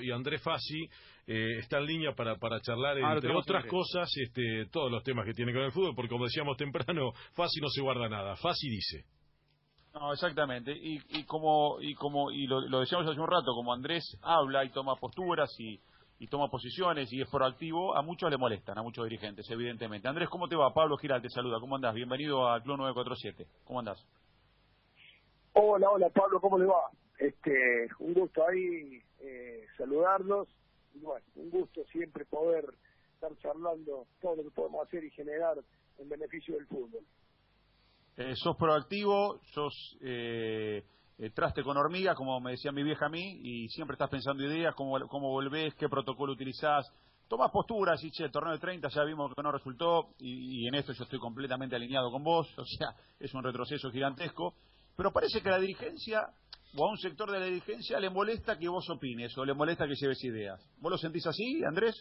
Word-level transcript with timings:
y 0.00 0.10
Andrés 0.10 0.42
Fassi 0.42 0.88
eh, 1.26 1.58
está 1.58 1.76
en 1.78 1.86
línea 1.86 2.12
para, 2.12 2.36
para 2.36 2.60
charlar, 2.62 2.96
Ah, 3.02 3.12
entre 3.12 3.36
otras 3.36 3.66
cosas, 3.66 4.08
este, 4.16 4.64
todos 4.72 4.90
los 4.90 5.02
temas 5.02 5.26
que 5.26 5.34
tienen 5.34 5.54
que 5.54 5.60
ver 5.60 5.70
con 5.70 5.82
el 5.82 5.84
fútbol, 5.84 5.94
porque 5.94 6.08
como 6.08 6.24
decíamos 6.24 6.56
temprano, 6.56 7.12
Fassi 7.34 7.60
no 7.60 7.68
se 7.68 7.82
guarda 7.82 8.08
nada. 8.08 8.36
Fassi 8.36 8.70
dice. 8.70 9.04
No, 9.92 10.14
exactamente. 10.14 10.72
Y, 10.72 10.98
y 11.10 11.24
como 11.24 11.76
y 11.80 11.94
como 11.94 12.30
y 12.30 12.46
lo, 12.46 12.60
lo 12.62 12.80
decíamos 12.80 13.06
hace 13.06 13.20
un 13.20 13.28
rato, 13.28 13.52
como 13.54 13.74
Andrés 13.74 14.02
habla 14.22 14.64
y 14.64 14.70
toma 14.70 14.96
posturas 14.96 15.50
y, 15.58 15.78
y 16.20 16.26
toma 16.28 16.48
posiciones 16.48 17.12
y 17.12 17.20
es 17.20 17.28
proactivo, 17.28 17.94
a 17.94 18.00
muchos 18.00 18.30
le 18.30 18.38
molestan, 18.38 18.78
a 18.78 18.82
muchos 18.82 19.04
dirigentes, 19.04 19.46
evidentemente. 19.50 20.08
Andrés, 20.08 20.30
¿cómo 20.30 20.48
te 20.48 20.56
va? 20.56 20.72
Pablo 20.72 20.96
Giral 20.96 21.20
te 21.20 21.28
saluda. 21.28 21.60
¿Cómo 21.60 21.76
andás? 21.76 21.94
Bienvenido 21.94 22.48
a 22.48 22.62
Club 22.62 22.78
947. 22.78 23.46
¿Cómo 23.64 23.80
andás? 23.80 24.02
Hola, 25.52 25.90
hola 25.90 26.08
Pablo, 26.08 26.40
¿cómo 26.40 26.58
le 26.58 26.64
va? 26.64 26.90
Este, 27.18 27.88
un 27.98 28.14
gusto 28.14 28.42
ahí 28.46 29.00
eh, 29.20 29.66
saludarlos. 29.76 30.48
Y 30.94 31.00
bueno, 31.00 31.24
un 31.36 31.50
gusto 31.50 31.84
siempre 31.92 32.24
poder 32.24 32.64
estar 33.14 33.36
charlando 33.38 34.06
todo 34.20 34.36
lo 34.36 34.44
que 34.44 34.50
podemos 34.50 34.86
hacer 34.86 35.04
y 35.04 35.10
generar 35.10 35.58
en 35.98 36.08
beneficio 36.08 36.54
del 36.54 36.66
fútbol. 36.66 37.04
Eh, 38.16 38.34
sos 38.36 38.56
proactivo, 38.56 39.40
sos 39.52 39.98
eh, 40.00 40.82
eh, 41.18 41.30
traste 41.30 41.62
con 41.62 41.76
hormiga, 41.76 42.14
como 42.14 42.40
me 42.40 42.52
decía 42.52 42.72
mi 42.72 42.82
vieja 42.82 43.06
a 43.06 43.10
mí, 43.10 43.40
y 43.42 43.68
siempre 43.68 43.94
estás 43.94 44.10
pensando 44.10 44.42
ideas, 44.44 44.74
cómo, 44.74 44.98
cómo 45.08 45.30
volvés, 45.30 45.74
qué 45.74 45.88
protocolo 45.88 46.32
utilizás. 46.32 46.90
Tomás 47.28 47.50
posturas 47.50 48.02
y, 48.04 48.10
che, 48.10 48.24
el 48.24 48.30
torneo 48.30 48.52
de 48.52 48.58
30 48.58 48.88
ya 48.88 49.02
vimos 49.02 49.34
que 49.34 49.42
no 49.42 49.50
resultó, 49.50 50.14
y, 50.18 50.64
y 50.64 50.68
en 50.68 50.74
esto 50.76 50.92
yo 50.92 51.04
estoy 51.04 51.18
completamente 51.18 51.74
alineado 51.74 52.10
con 52.10 52.22
vos, 52.22 52.46
o 52.58 52.64
sea, 52.64 52.94
es 53.18 53.32
un 53.34 53.42
retroceso 53.42 53.90
gigantesco. 53.90 54.54
Pero 54.96 55.12
parece 55.12 55.42
que 55.42 55.50
la 55.50 55.58
dirigencia, 55.58 56.26
o 56.76 56.86
a 56.86 56.90
un 56.90 56.98
sector 56.98 57.30
de 57.30 57.40
la 57.40 57.46
dirigencia, 57.46 57.98
le 57.98 58.10
molesta 58.10 58.58
que 58.58 58.68
vos 58.68 58.88
opines, 58.90 59.36
o 59.38 59.44
le 59.44 59.54
molesta 59.54 59.86
que 59.86 59.94
lleves 59.94 60.22
ideas. 60.24 60.60
¿Vos 60.78 60.90
lo 60.92 60.98
sentís 60.98 61.26
así, 61.26 61.64
Andrés? 61.64 61.94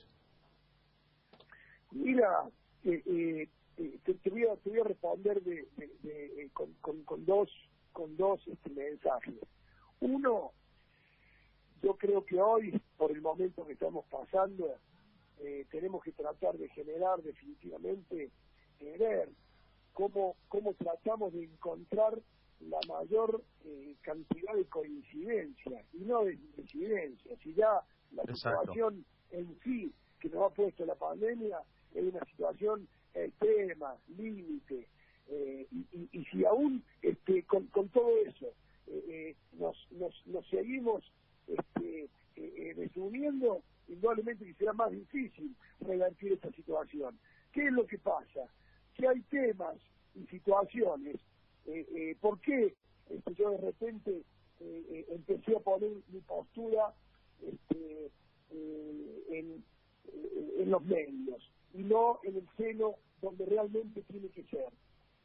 Mira, 1.92 2.50
eh, 2.84 3.02
eh, 3.06 3.50
eh, 3.78 4.00
te, 4.22 4.30
voy 4.30 4.44
a, 4.46 4.56
te 4.58 4.70
voy 4.70 4.80
a 4.80 4.84
responder 4.84 5.42
de, 5.42 5.68
de- 5.78 5.92
de- 6.04 6.44
eh, 6.44 6.50
con, 6.54 6.74
con- 6.82 7.04
con 7.04 7.26
dos, 7.26 7.50
con 7.94 8.16
dos 8.18 8.42
este, 8.48 8.70
mensajes. 8.72 9.36
Uno, 10.02 10.52
yo 11.82 11.96
creo 11.96 12.26
que 12.26 12.40
hoy, 12.42 12.82
por 12.98 13.12
el 13.12 13.22
momento 13.22 13.66
que 13.66 13.74
estamos 13.74 14.06
pasando, 14.08 14.76
eh, 15.40 15.66
tenemos 15.72 16.04
que 16.04 16.12
tratar 16.12 16.58
de 16.58 16.68
generar 16.70 17.22
definitivamente, 17.22 18.32
eh, 18.80 18.98
ver 18.98 19.30
cómo, 19.94 20.36
cómo 20.50 20.74
tratamos 20.74 21.34
de 21.34 21.46
encontrar 21.46 22.20
la 22.62 22.80
mayor 22.88 23.44
eh, 23.66 23.96
cantidad 24.02 24.54
de 24.54 24.66
coincidencias 24.66 25.86
y 25.94 26.00
no 26.00 26.24
de 26.26 26.34
incidencias. 26.58 27.40
Si 27.42 27.54
ya 27.54 27.82
la 28.12 28.24
Exacto. 28.24 28.62
situación 28.62 29.06
en 29.32 29.60
sí 29.64 29.94
que 30.20 30.30
nos 30.30 30.52
ha 30.52 30.54
puesto 30.56 30.86
la 30.86 30.96
pandemia 30.96 31.60
es 31.94 32.04
una 32.04 32.24
situación 32.26 32.88
extrema, 33.14 33.96
límite, 34.18 34.88
eh, 35.28 35.68
y, 35.72 35.80
y- 35.98 36.10
y 36.12 36.26
si 36.26 36.46
aún 36.46 36.84
este, 37.02 37.44
con, 37.44 37.68
con 37.68 37.90
todo 37.90 38.10
eso 38.26 38.54
eh, 38.88 39.04
eh, 39.08 39.36
nos, 39.54 39.76
nos, 39.92 40.14
nos 40.28 40.48
seguimos 40.48 41.04
este, 41.48 42.04
eh, 42.04 42.10
eh, 42.36 42.76
indudablemente 43.88 44.46
que 44.46 44.54
será 44.56 44.74
más 44.74 44.92
difícil 44.92 45.56
revertir 45.80 46.34
esta 46.34 46.52
situación. 46.52 47.18
¿Qué 47.52 47.66
es 47.68 47.72
lo 47.72 47.86
que 47.86 47.98
pasa? 47.98 48.48
Que 48.96 49.08
hay 49.08 49.22
temas 49.24 49.78
y 50.16 50.26
situaciones. 50.28 51.18
Eh, 51.66 51.86
eh, 51.96 52.18
¿Por 52.20 52.40
qué 52.42 52.76
este, 53.10 53.34
yo 53.36 53.52
de 53.52 53.58
repente 53.58 54.22
eh, 54.60 54.86
eh, 54.90 55.06
empecé 55.10 55.56
a 55.56 55.60
poner 55.60 55.92
mi 56.10 56.20
postura 56.22 56.94
este, 57.42 58.12
en, 59.30 59.64
los 60.70 60.84
medios 60.84 61.52
y 61.74 61.84
no 61.84 62.20
en 62.24 62.38
el 62.38 62.48
seno 62.58 62.96
donde 63.22 63.46
realmente 63.46 64.02
tiene 64.04 64.30
que 64.30 64.44
ser? 64.46 64.70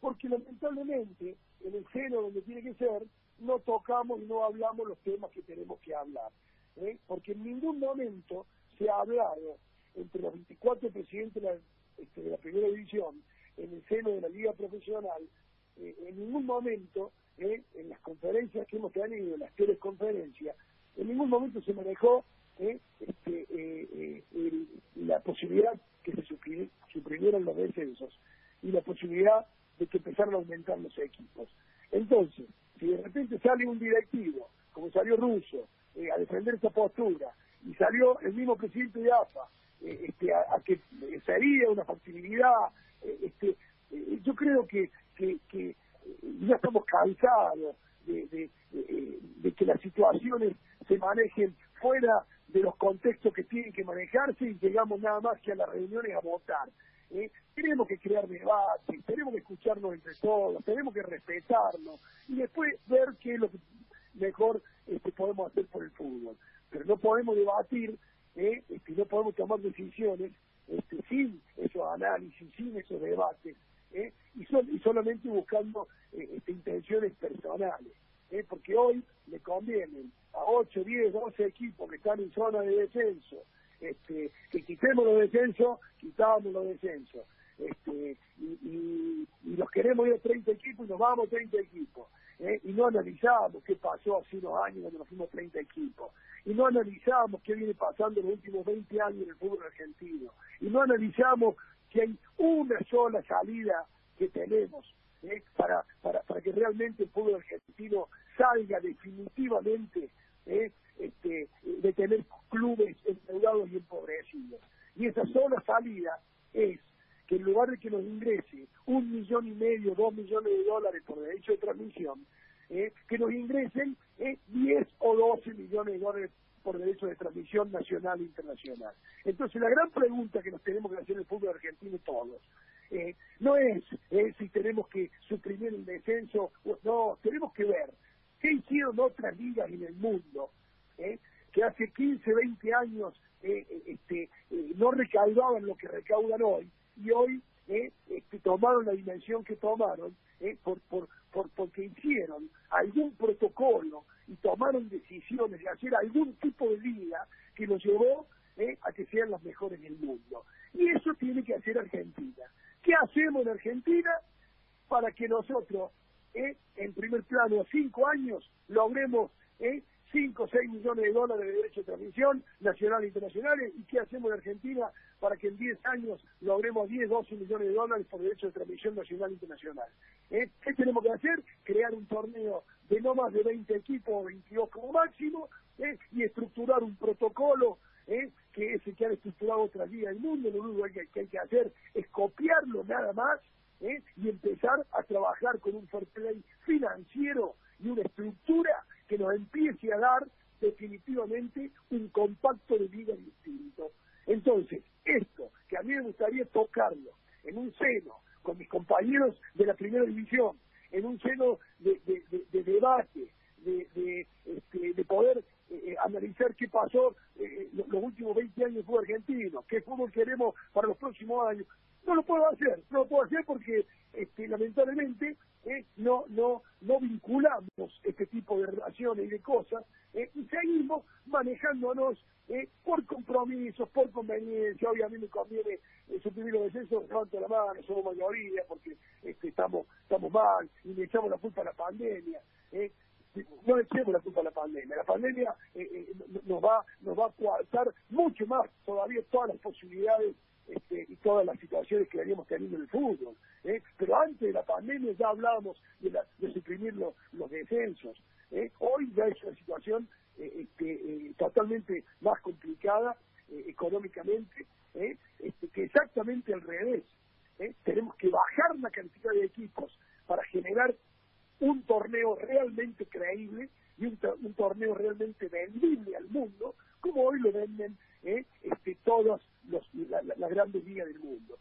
Porque 0.00 0.28
lamentablemente 0.28 1.36
en 1.64 1.74
el 1.74 1.86
seno 1.92 2.22
donde 2.22 2.42
tiene 2.42 2.62
que 2.62 2.74
ser 2.74 3.04
no 3.38 3.58
tocamos 3.60 4.20
y 4.20 4.26
no 4.26 4.44
hablamos 4.44 4.86
los 4.86 4.98
temas 4.98 5.30
que 5.30 5.42
tenemos 5.42 5.80
que 5.80 5.94
hablar. 5.94 6.30
Porque 7.06 7.32
en 7.32 7.44
ningún 7.44 7.78
momento 7.78 8.46
se 8.78 8.88
ha 8.88 9.00
hablado 9.00 9.56
entre 9.94 10.22
los 10.22 10.32
24 10.32 10.90
presidentes 10.90 11.42
de 11.42 11.48
la, 11.48 11.58
este, 11.98 12.22
de 12.22 12.30
la 12.30 12.36
primera 12.36 12.68
división 12.68 13.22
en 13.56 13.72
el 13.72 13.84
seno 13.88 14.10
de 14.10 14.20
la 14.20 14.28
liga 14.28 14.52
profesional, 14.52 15.22
eh, 15.80 15.94
en 16.08 16.18
ningún 16.18 16.46
momento, 16.46 17.12
eh, 17.38 17.62
en 17.74 17.88
las 17.88 18.00
conferencias 18.00 18.66
que 18.66 18.76
hemos 18.76 18.92
tenido, 18.92 19.34
en 19.34 19.40
las 19.40 19.52
teleconferencias, 19.56 20.56
en 20.96 21.08
ningún 21.08 21.30
momento 21.30 21.60
se 21.62 21.72
manejó 21.72 22.24
eh, 22.58 22.78
este, 23.00 23.46
eh, 23.50 24.24
la 24.96 25.20
posibilidad 25.20 25.72
que 26.02 26.12
se 26.12 26.22
supri- 26.24 26.70
suprimieran 26.92 27.44
los 27.44 27.56
descensos 27.56 28.18
y 28.62 28.70
la 28.70 28.82
posibilidad 28.82 29.46
de 29.78 29.86
que 29.86 29.98
empezaran 29.98 30.34
a 30.34 30.36
aumentar 30.36 30.78
los 30.78 30.96
equipos. 30.98 31.48
Entonces, 31.90 32.46
si 32.78 32.86
de 32.88 33.02
repente 33.02 33.38
sale 33.38 33.66
un 33.66 33.78
directivo, 33.78 34.50
como 34.72 34.90
salió 34.90 35.16
Russo, 35.16 35.68
a 36.14 36.18
defender 36.18 36.54
esta 36.54 36.70
postura, 36.70 37.28
y 37.66 37.74
salió 37.74 38.18
el 38.20 38.32
mismo 38.34 38.56
presidente 38.56 39.00
de 39.00 39.12
AFA, 39.12 39.48
este, 39.82 40.32
a, 40.32 40.40
a 40.54 40.60
que 40.62 40.80
sería 41.26 41.68
una 41.70 41.84
factibilidad, 41.84 42.68
este, 43.22 43.56
yo 44.22 44.34
creo 44.34 44.66
que, 44.66 44.90
que, 45.48 45.70
eh, 45.70 45.76
ya 46.40 46.56
estamos 46.56 46.84
cansados 46.84 47.76
de, 48.06 48.26
de- 48.26 49.52
que 49.52 49.64
las 49.66 49.80
situaciones 49.80 50.54
se 50.88 50.96
manejen 50.98 51.54
fuera 51.80 52.24
de 52.48 52.60
los 52.60 52.74
contextos 52.76 53.32
que 53.34 53.44
tienen 53.44 53.72
que 53.72 53.84
manejarse 53.84 54.44
y 54.46 54.58
llegamos 54.58 55.00
nada 55.00 55.20
más 55.20 55.40
que 55.42 55.52
a 55.52 55.54
las 55.54 55.68
reuniones 55.68 56.14
a 56.16 56.20
votar. 56.20 56.68
¿eh? 57.10 57.30
Tenemos 57.54 57.86
que 57.86 57.98
crear 57.98 58.26
debates, 58.26 59.04
tenemos 59.04 59.32
que 59.34 59.40
escucharnos 59.40 59.94
entre 59.94 60.14
todos, 60.20 60.64
tenemos 60.64 60.94
que 60.94 61.02
respetarnos 61.02 62.00
y 62.28 62.36
después 62.36 62.74
ver 62.86 63.16
qué 63.20 63.34
es 63.34 63.40
lo 63.40 63.50
que 63.50 63.58
mejor 64.14 64.62
este, 64.86 65.12
podemos 65.12 65.50
hacer 65.50 65.66
por 65.66 65.82
el 65.84 65.90
fútbol. 65.90 66.36
Pero 66.70 66.84
no 66.86 66.96
podemos 66.96 67.36
debatir, 67.36 67.98
¿eh? 68.36 68.62
este, 68.68 68.92
no 68.92 69.04
podemos 69.04 69.34
tomar 69.34 69.58
decisiones 69.60 70.32
este, 70.68 71.02
sin 71.08 71.40
esos 71.56 71.82
análisis, 71.92 72.50
sin 72.56 72.76
esos 72.78 73.00
debates, 73.00 73.56
¿eh? 73.92 74.12
y, 74.34 74.44
sol- 74.46 74.68
y 74.72 74.78
solamente 74.80 75.28
buscando 75.28 75.88
eh, 76.12 76.28
este, 76.36 76.52
intenciones 76.52 77.12
personales. 77.14 77.92
¿eh? 78.30 78.44
Porque 78.48 78.76
hoy 78.76 79.02
le 79.26 79.40
convienen 79.40 80.12
a 80.32 80.44
8, 80.44 80.84
10, 80.84 81.12
12 81.12 81.44
equipos 81.44 81.90
que 81.90 81.96
están 81.96 82.20
en 82.20 82.32
zona 82.32 82.60
de 82.62 82.74
descenso, 82.76 83.42
este, 83.80 84.30
que 84.50 84.62
quitemos 84.62 85.04
los 85.04 85.18
descensos, 85.20 85.78
quitamos 85.98 86.52
los 86.52 86.64
descensos. 86.66 87.22
Este, 87.58 88.16
y, 88.38 88.44
y- 88.62 89.28
y 89.44 89.56
los 89.56 89.70
queremos 89.70 90.06
ir 90.06 90.14
a 90.14 90.18
30 90.18 90.50
equipos 90.52 90.86
y 90.86 90.90
nos 90.90 90.98
vamos 90.98 91.26
a 91.26 91.30
30 91.30 91.58
equipos. 91.60 92.08
¿eh? 92.38 92.58
Y 92.64 92.72
no 92.72 92.86
analizamos 92.86 93.62
qué 93.64 93.76
pasó 93.76 94.18
hace 94.18 94.38
unos 94.38 94.62
años 94.64 94.80
cuando 94.82 94.98
nos 95.00 95.08
fuimos 95.08 95.28
30 95.30 95.60
equipos. 95.60 96.10
Y 96.46 96.54
no 96.54 96.66
analizamos 96.66 97.42
qué 97.42 97.54
viene 97.54 97.74
pasando 97.74 98.20
en 98.20 98.26
los 98.26 98.34
últimos 98.36 98.64
20 98.64 99.00
años 99.02 99.22
en 99.24 99.28
el 99.28 99.36
fútbol 99.36 99.62
argentino. 99.66 100.32
Y 100.60 100.66
no 100.70 100.80
analizamos 100.80 101.56
que 101.90 102.02
hay 102.02 102.18
una 102.38 102.78
sola 102.88 103.22
salida 103.24 103.86
que 104.18 104.28
tenemos 104.28 104.86
¿eh? 105.22 105.42
para, 105.56 105.84
para, 106.02 106.22
para 106.22 106.40
que 106.40 106.52
realmente 106.52 107.04
el 107.04 107.10
fútbol 107.10 107.36
argentino 107.36 108.08
salga 108.36 108.80
definitivamente 108.80 110.10
¿eh? 110.46 110.72
este, 110.98 111.48
de 111.62 111.92
tener 111.92 112.24
clubes 112.48 112.96
endeudados 113.04 113.70
y 113.70 113.76
empobrecidos. 113.76 114.60
Y 114.96 115.06
esa 115.06 115.26
sola 115.26 115.62
salida 115.66 116.20
es 116.52 116.80
que 117.26 117.36
en 117.36 117.42
lugar 117.42 117.70
de 117.70 117.78
que 117.78 117.90
nos 117.90 118.02
ingrese 118.02 118.66
un 118.86 119.12
millón 119.12 119.46
y 119.46 119.52
medio, 119.52 119.94
dos 119.94 120.12
millones 120.12 120.52
de 120.52 120.64
dólares 120.64 121.02
por 121.06 121.20
derecho 121.20 121.52
de 121.52 121.58
transmisión, 121.58 122.26
¿eh? 122.70 122.92
que 123.08 123.18
nos 123.18 123.32
ingresen 123.32 123.96
¿eh? 124.18 124.38
10 124.48 124.88
o 124.98 125.16
12 125.16 125.54
millones 125.54 125.94
de 125.94 126.00
dólares 126.00 126.30
por 126.62 126.78
nacional 127.70 128.20
e 128.20 128.24
internacional. 128.24 128.94
Entonces, 129.24 129.60
la 129.60 129.68
gran 129.68 129.90
pregunta 129.90 130.42
que 130.42 130.50
nos 130.50 130.62
tenemos 130.62 130.92
que 130.92 130.98
hacer 130.98 131.16
el 131.16 131.24
fútbol 131.24 131.50
argentino 131.50 131.98
todos, 132.04 132.40
eh, 132.90 133.14
no 133.38 133.56
es 133.56 133.84
eh, 134.10 134.34
si 134.38 134.48
tenemos 134.48 134.88
que 134.88 135.10
suprimir 135.28 135.74
el 135.74 135.84
descenso, 135.84 136.52
no, 136.82 137.18
tenemos 137.22 137.52
que 137.52 137.64
ver 137.64 137.90
qué 138.40 138.52
hicieron 138.52 138.98
otras 138.98 139.36
ligas 139.38 139.70
en 139.70 139.84
el 139.84 139.94
mundo, 139.94 140.50
eh, 140.98 141.18
que 141.52 141.62
hace 141.64 141.90
15, 141.90 142.32
20 142.32 142.74
años 142.74 143.20
eh, 143.42 143.66
este, 143.86 144.28
no 144.76 144.90
recaudaban 144.90 145.66
lo 145.66 145.76
que 145.76 145.88
recaudan 145.88 146.42
hoy, 146.42 146.68
y 146.96 147.10
hoy 147.10 147.42
este, 147.68 148.38
tomaron 148.40 148.86
la 148.86 148.92
dimensión 148.92 149.44
que 149.44 149.56
tomaron 149.56 150.16
por, 150.62 150.80
por, 150.80 151.08
por, 151.32 151.48
porque 151.50 151.84
hicieron 151.84 152.48
algún 152.70 153.12
protocolo 153.12 154.04
tomaron 154.42 154.88
decisiones 154.88 155.60
de 155.60 155.68
hacer 155.68 155.94
algún 155.94 156.34
tipo 156.34 156.68
de 156.70 156.78
liga 156.78 157.26
que 157.54 157.66
los 157.66 157.82
llevó 157.84 158.26
eh, 158.56 158.76
a 158.82 158.92
que 158.92 159.06
sean 159.06 159.30
las 159.30 159.42
mejores 159.42 159.80
del 159.80 159.96
mundo. 159.96 160.44
Y 160.74 160.88
eso 160.88 161.14
tiene 161.14 161.42
que 161.42 161.54
hacer 161.54 161.78
Argentina. 161.78 162.44
¿Qué 162.82 162.92
hacemos 162.94 163.42
en 163.42 163.50
Argentina 163.50 164.10
para 164.88 165.12
que 165.12 165.28
nosotros, 165.28 165.90
eh, 166.34 166.56
en 166.76 166.92
primer 166.92 167.22
plano, 167.24 167.64
cinco 167.70 168.06
años, 168.06 168.48
logremos 168.68 169.30
eh, 169.58 169.82
5 170.12 170.42
o 170.42 170.48
6 170.48 170.70
millones 170.70 171.04
de 171.04 171.12
dólares 171.12 171.46
de 171.46 171.52
derechos 171.52 171.86
de 171.86 171.92
transmisión 171.92 172.44
nacional 172.60 173.04
e 173.04 173.08
internacionales. 173.08 173.72
¿Y 173.76 173.82
qué 173.84 174.00
hacemos 174.00 174.30
en 174.30 174.38
Argentina 174.38 174.90
para 175.18 175.36
que 175.36 175.48
en 175.48 175.56
10 175.56 175.84
años 175.86 176.24
logremos 176.40 176.88
10, 176.88 177.08
12 177.08 177.34
millones 177.36 177.68
de 177.68 177.74
dólares 177.74 178.06
por 178.10 178.20
derechos 178.20 178.52
de 178.52 178.60
transmisión 178.60 178.94
nacional 178.94 179.30
e 179.30 179.34
internacional? 179.34 179.88
¿Eh? 180.30 180.48
¿Qué 180.62 180.74
tenemos 180.74 181.02
que 181.02 181.12
hacer? 181.12 181.42
Crear 181.64 181.94
un 181.94 182.06
torneo 182.06 182.64
de 182.88 183.00
no 183.00 183.14
más 183.14 183.32
de 183.32 183.42
20 183.42 183.76
equipos 183.76 184.14
o 184.14 184.24
22 184.24 184.68
como 184.70 184.92
máximo 184.92 185.48
¿eh? 185.78 185.98
y 186.12 186.24
estructurar 186.24 186.82
un 186.82 186.96
protocolo 186.96 187.78
¿eh? 188.06 188.30
que 188.52 188.74
es 188.74 188.86
el 188.86 188.96
que 188.96 189.06
han 189.06 189.12
estructurado 189.12 189.62
otras 189.62 189.90
ligas 189.90 190.14
del 190.14 190.22
mundo. 190.22 190.50
Lo 190.50 190.62
único 190.62 190.84
que 191.12 191.20
hay 191.20 191.26
que 191.28 191.38
hacer 191.38 191.72
es 191.94 192.06
copiarlo 192.08 192.84
nada 192.84 193.12
más 193.12 193.40
¿eh? 193.80 194.02
y 194.16 194.28
empezar 194.28 194.86
a 194.92 195.02
trabajar 195.02 195.58
con 195.60 195.76
un 195.76 195.88
fair 195.88 196.06
financiero 196.64 197.54
y 197.78 197.88
una 197.88 198.02
estructura 198.02 198.84
que 199.10 199.18
nos 199.18 199.34
empiece 199.34 199.92
a 199.92 199.98
dar 199.98 200.24
definitivamente 200.60 201.72
un 201.90 202.06
compacto 202.10 202.78
de 202.78 202.86
vida 202.86 203.12
distinto. 203.16 203.90
Entonces, 204.24 204.84
esto, 205.04 205.50
que 205.68 205.76
a 205.76 205.82
mí 205.82 205.96
me 205.96 206.02
gustaría 206.02 206.44
tocarlo 206.44 207.10
en 207.42 207.58
un 207.58 207.74
seno 207.74 208.20
con 208.42 208.56
mis 208.56 208.68
compañeros 208.68 209.34
de 209.54 209.66
la 209.66 209.74
primera 209.74 210.04
división, 210.04 210.56
en 210.92 211.06
un 211.06 211.18
seno 211.18 211.58
de, 211.80 212.00
debate, 212.52 213.26
de, 213.64 214.28
este, 214.46 214.92
de 214.94 215.04
poder 215.04 215.42
eh, 215.70 215.96
analizar 216.04 216.54
qué 216.54 216.68
pasó 216.68 217.16
eh, 217.40 217.68
los, 217.72 217.88
últimos 217.90 218.36
20 218.36 218.62
años 218.62 218.74
del 218.76 218.84
fútbol 218.84 219.00
argentino, 219.00 219.64
qué 219.66 219.80
fútbol 219.80 220.12
queremos 220.12 220.54
para 220.72 220.86
los 220.86 220.96
próximos 220.98 221.48
años. 221.48 221.66
No 222.06 222.14
lo 222.14 222.22
puedo 222.22 222.48
hacer, 222.48 222.80
no 222.90 223.00
lo 223.00 223.06
puedo 223.06 223.24
hacer 223.24 223.44
porque 223.44 223.86
este, 224.12 224.48
lamentablemente 224.48 225.36
eh, 225.64 225.84
no, 225.96 226.24
no, 226.28 226.62
no 226.80 227.00
vinculamos 227.00 228.00
este 228.02 228.26
tipo 228.26 228.58
de 228.58 228.66
relaciones 228.66 229.26
y 229.26 229.28
de 229.28 229.40
cosas 229.40 229.84
eh, 230.14 230.30
y 230.34 230.44
seguimos 230.44 231.04
manejándonos 231.26 232.18
eh, 232.48 232.68
por 232.82 233.04
compromisos, 233.04 233.88
por 233.90 234.10
conveniencia. 234.10 234.90
Hoy 234.90 235.02
a 235.02 235.08
mí 235.08 235.18
me 235.18 235.28
conviene 235.28 235.78
suprimir 236.22 236.54
los 236.54 236.64
descensos, 236.64 237.06
levanto 237.08 237.38
la 237.38 237.48
mano, 237.48 237.80
somos 237.86 238.16
mayoría 238.16 238.62
porque 238.66 238.96
este, 239.22 239.48
estamos, 239.48 239.86
estamos 240.02 240.32
mal 240.32 240.68
y 240.84 240.94
le 240.94 241.04
echamos 241.04 241.30
la 241.30 241.36
culpa 241.36 241.60
a 241.60 241.64
la 241.64 241.72
pandemia. 241.72 242.40
no 243.66 243.76
le 243.76 243.82
echemos 243.82 244.14
la 244.14 244.20
culpa 244.20 244.40
a 244.40 244.44
la 244.44 244.50
pandemia. 244.50 244.96
La 244.96 245.04
pandemia 245.04 245.54
nos 246.46 246.64
va 246.64 246.84
nos 247.02 247.18
va 247.18 247.26
a 247.26 247.32
coartar 247.32 247.94
mucho 248.08 248.46
más 248.46 248.68
todavía 248.84 249.22
todas 249.30 249.50
las 249.50 249.58
posibilidades 249.58 250.34
este, 250.66 251.06
y 251.08 251.16
todas 251.16 251.44
las 251.46 251.58
situaciones 251.58 252.08
que 252.08 252.18
veníamos 252.18 252.46
teniendo 252.46 252.76
en 252.76 252.82
el 252.82 252.88
fútbol. 252.88 253.34
¿eh? 253.64 253.82
Pero 253.96 254.20
antes 254.20 254.40
de 254.40 254.52
la 254.52 254.62
pandemia 254.62 255.12
ya 255.12 255.28
hablábamos 255.28 255.80
de, 256.00 256.16
de 256.38 256.52
suprimir 256.52 256.94
los, 256.94 257.14
descensos. 257.50 258.20
¿eh? 258.50 258.70
Hoy 258.78 259.10
ya 259.14 259.26
es 259.26 259.42
una 259.42 259.56
situación 259.56 260.08
eh, 260.38 260.66
este, 260.68 261.32
totalmente 261.36 262.04
más 262.20 262.40
complicada 262.40 263.16
económicamente, 263.66 264.64
este, 264.94 265.68
que 265.68 265.84
exactamente 265.84 266.54
al 266.54 266.60
revés. 266.60 267.02
Tenemos 267.82 268.14
que 268.14 268.28
bajar 268.28 268.78
la 268.80 268.90
cantidad 268.90 269.32
de 269.32 269.44
equipos 269.44 269.92
para 270.26 270.42
generar 270.44 270.94
un 271.58 271.82
torneo 271.82 272.36
realmente 272.36 273.04
creíble 273.06 273.68
y 273.98 274.06
un, 274.06 274.16
torneo 274.54 274.94
realmente 274.94 275.48
vendible 275.48 276.16
al 276.16 276.28
mundo, 276.28 276.74
como 277.00 277.24
hoy 277.24 277.40
lo 277.40 277.52
venden 277.52 277.98
este, 278.22 278.96
todas 279.04 279.42
las 280.40 280.50
grandes 280.50 280.84
ligas 280.84 281.06
del 281.06 281.20
mundo. 281.20 281.58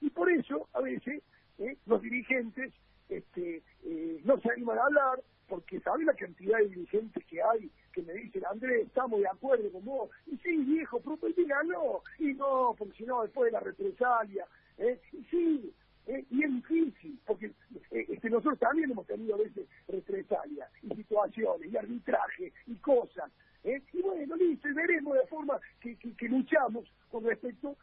Y 0.00 0.10
por 0.10 0.30
eso, 0.30 0.68
a 0.72 0.80
veces, 0.80 1.22
¿eh? 1.58 1.76
los 1.86 2.02
dirigentes 2.02 2.72
este, 3.08 3.62
eh, 3.84 4.20
no 4.24 4.38
se 4.40 4.50
animan 4.50 4.78
a 4.78 4.84
hablar 4.84 5.22
porque 5.48 5.80
saben 5.80 6.06
la 6.06 6.14
cantidad 6.14 6.58
de 6.58 6.68
dirigentes 6.68 7.24
que 7.24 7.42
hay 7.42 7.70
que 7.92 8.02
me 8.02 8.12
dicen, 8.12 8.44
Andrés, 8.50 8.86
estamos 8.86 9.18
de 9.20 9.28
acuerdo 9.28 9.72
con 9.72 9.84
vos. 9.84 10.10
Y 10.26 10.36
sí, 10.38 10.56
viejo, 10.58 11.00
pero 11.00 11.16
díganlo. 11.34 12.02
Y 12.18 12.34
no, 12.34 12.74
porque 12.76 12.98
si 12.98 13.04
no, 13.04 13.22
después 13.22 13.46
de 13.46 13.52
la 13.52 13.60
represalia. 13.60 14.46
¿eh? 14.76 15.00
Y 15.12 15.24
sí, 15.24 15.74
y 16.30 16.44
es 16.44 16.50
difícil, 16.54 17.18
porque 17.26 17.52
este, 17.90 18.30
nosotros 18.30 18.58
también 18.58 18.90
hemos 18.90 19.06
tenido 19.06 19.34
a 19.34 19.38
veces 19.38 19.66
represalias 19.88 20.70
y 20.82 20.94
situaciones 20.94 21.72
y 21.72 21.76
arbitraje 21.76 22.52
y 22.66 22.74
cosas. 22.76 23.30
Y 23.64 24.00
bueno, 24.00 24.36
listo, 24.36 24.68
y 24.68 24.72
veremos 24.72 25.14
de 25.14 25.26
forma 25.26 25.58
que, 25.80 25.96
que, 25.96 26.28
luchamos 26.28 26.90
con 27.10 27.24
respecto 27.24 27.76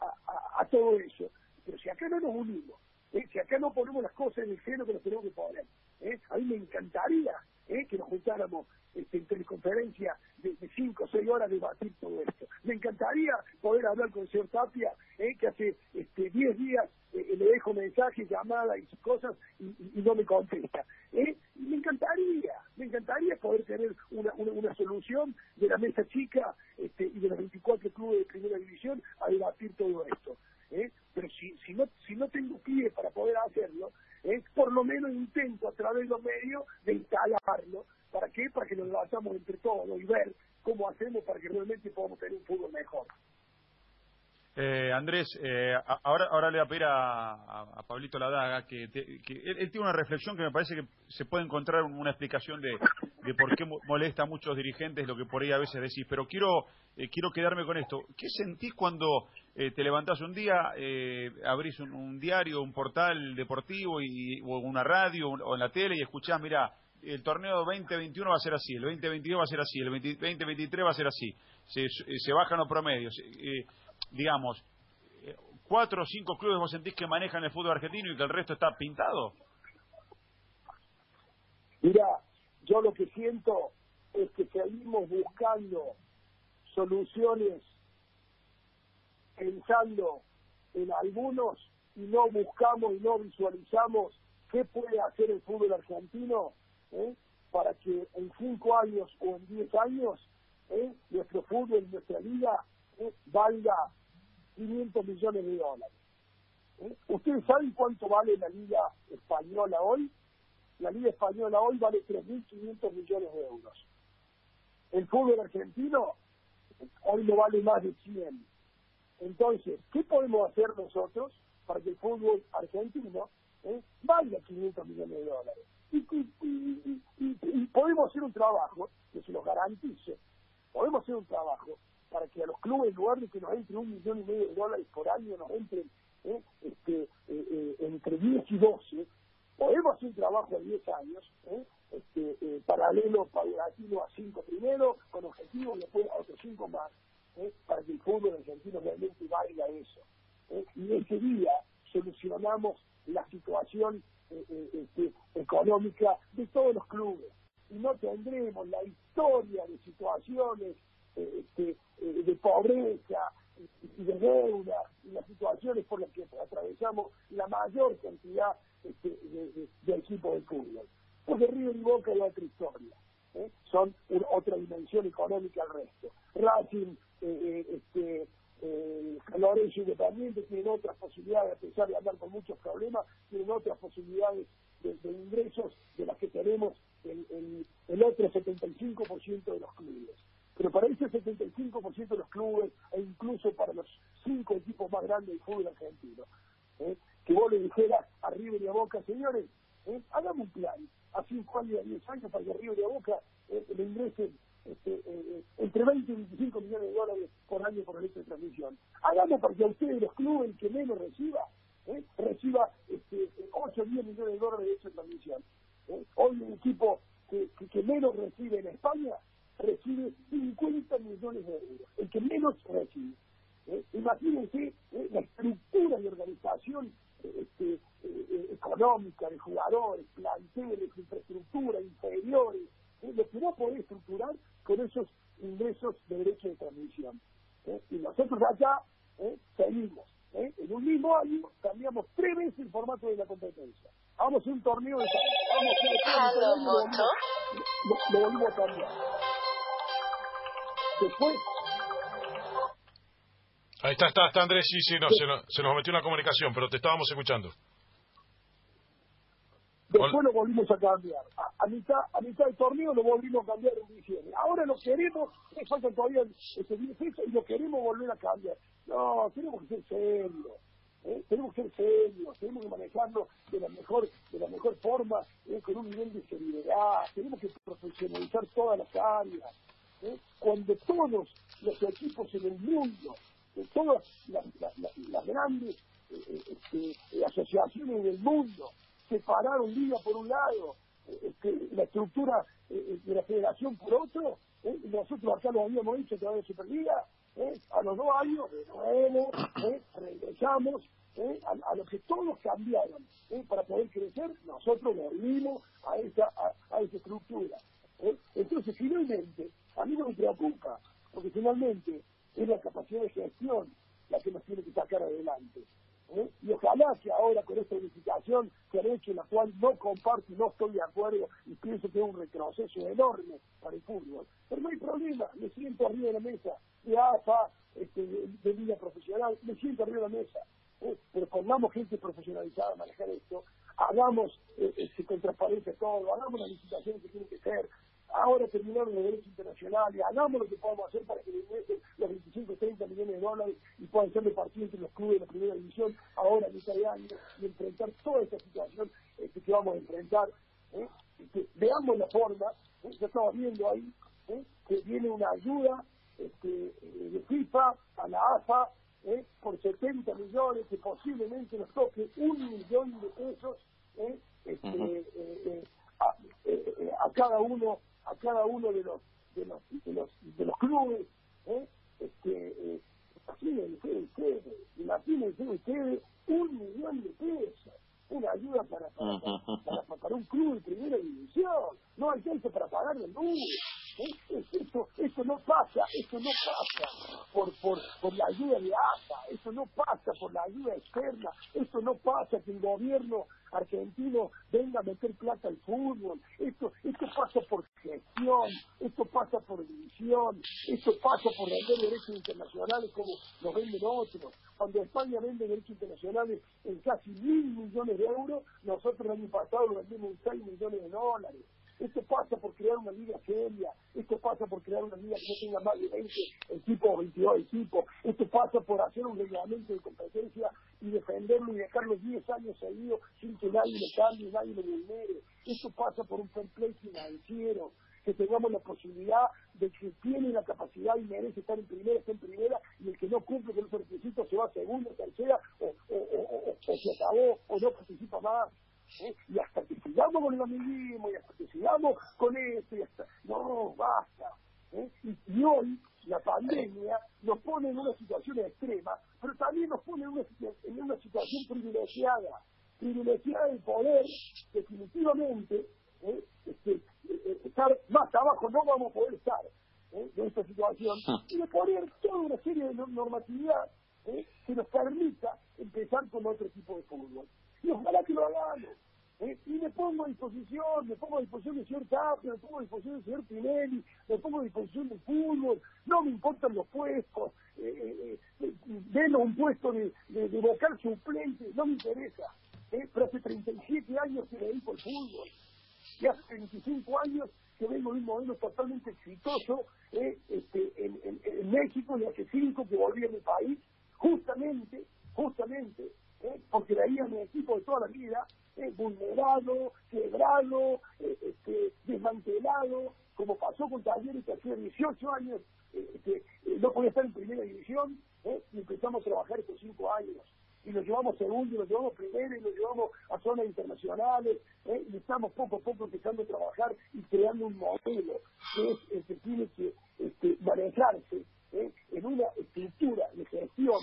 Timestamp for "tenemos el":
186.28-187.26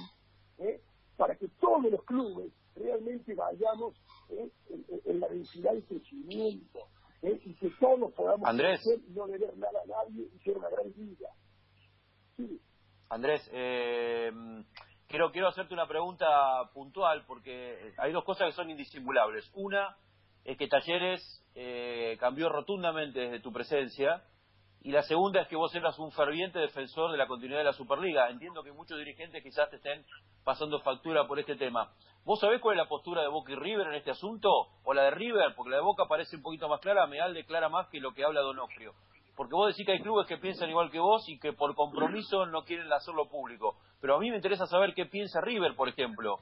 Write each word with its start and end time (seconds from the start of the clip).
¿eh? 0.59 0.79
para 1.15 1.35
que 1.35 1.47
todos 1.59 1.83
los 1.91 2.03
clubes 2.03 2.51
realmente 2.75 3.33
vayamos 3.33 3.95
¿eh? 4.29 4.47
en, 4.69 4.85
en- 4.89 5.01
en 5.05 5.19
la 5.19 5.27
densidad 5.29 5.73
y 5.73 5.81
crecimiento, 5.81 6.79
¿eh? 7.23 7.39
y 7.43 7.53
que 7.55 7.71
todos 7.79 8.13
podamos 8.13 8.47
Andrés. 8.47 8.81
crecer 8.83 8.99
y 9.09 9.13
no 9.13 9.25
deber 9.25 9.57
nada 9.57 9.81
a 9.83 9.87
nadie 9.87 10.29
y 10.31 10.39
ser 10.43 10.55
una 10.57 10.69
gran 10.69 10.93
liga. 10.95 11.29
Sí. 12.35 12.61
Andrés, 13.27 13.49
eh, 13.51 14.31
quiero, 15.09 15.33
quiero 15.33 15.49
hacerte 15.49 15.73
una 15.73 15.85
pregunta 15.85 16.25
puntual 16.73 17.25
porque 17.27 17.91
hay 17.97 18.13
dos 18.13 18.23
cosas 18.23 18.47
que 18.47 18.53
son 18.53 18.69
indisimulables. 18.69 19.51
Una 19.53 19.97
es 20.45 20.57
que 20.57 20.69
Talleres 20.69 21.43
eh, 21.53 22.15
cambió 22.21 22.47
rotundamente 22.47 23.19
desde 23.19 23.41
tu 23.41 23.51
presencia 23.51 24.23
y 24.79 24.93
la 24.93 25.03
segunda 25.03 25.41
es 25.41 25.49
que 25.49 25.57
vos 25.57 25.75
eras 25.75 25.99
un 25.99 26.09
ferviente 26.13 26.57
defensor 26.57 27.11
de 27.11 27.17
la 27.17 27.27
continuidad 27.27 27.59
de 27.59 27.65
la 27.65 27.73
Superliga. 27.73 28.29
Entiendo 28.29 28.63
que 28.63 28.71
muchos 28.71 28.97
dirigentes 28.97 29.43
quizás 29.43 29.69
te 29.71 29.75
estén 29.75 30.05
pasando 30.45 30.79
factura 30.79 31.27
por 31.27 31.37
este 31.37 31.57
tema. 31.57 31.91
¿Vos 32.23 32.39
sabés 32.39 32.61
cuál 32.61 32.77
es 32.77 32.83
la 32.83 32.87
postura 32.87 33.23
de 33.23 33.27
Boca 33.27 33.51
y 33.51 33.55
River 33.55 33.87
en 33.87 33.95
este 33.95 34.11
asunto? 34.11 34.49
¿O 34.85 34.93
la 34.93 35.03
de 35.03 35.11
River? 35.11 35.53
Porque 35.53 35.71
la 35.71 35.77
de 35.77 35.83
Boca 35.83 36.05
parece 36.07 36.37
un 36.37 36.43
poquito 36.43 36.69
más 36.69 36.79
clara, 36.79 37.05
Meal 37.07 37.33
declara 37.33 37.67
más 37.67 37.89
que 37.89 37.99
lo 37.99 38.13
que 38.13 38.23
habla 38.23 38.39
Donofrio. 38.39 38.93
Porque 39.37 39.53
vos 39.53 39.67
decís 39.67 39.85
que 39.85 39.93
hay 39.93 40.01
clubes 40.01 40.27
que 40.27 40.37
piensan 40.37 40.69
igual 40.69 40.89
que 40.89 40.99
vos 40.99 41.23
y 41.29 41.37
que 41.37 41.53
por 41.53 41.75
compromiso 41.75 42.47
no 42.47 42.63
quieren 42.63 42.91
hacerlo 42.91 43.29
público. 43.29 43.77
Pero 44.01 44.15
a 44.15 44.19
mí 44.19 44.31
me 44.31 44.37
interesa 44.37 44.65
saber 44.65 44.95
qué 44.95 45.05
piensa 45.05 45.39
River, 45.41 45.75
por 45.75 45.87
ejemplo. 45.87 46.39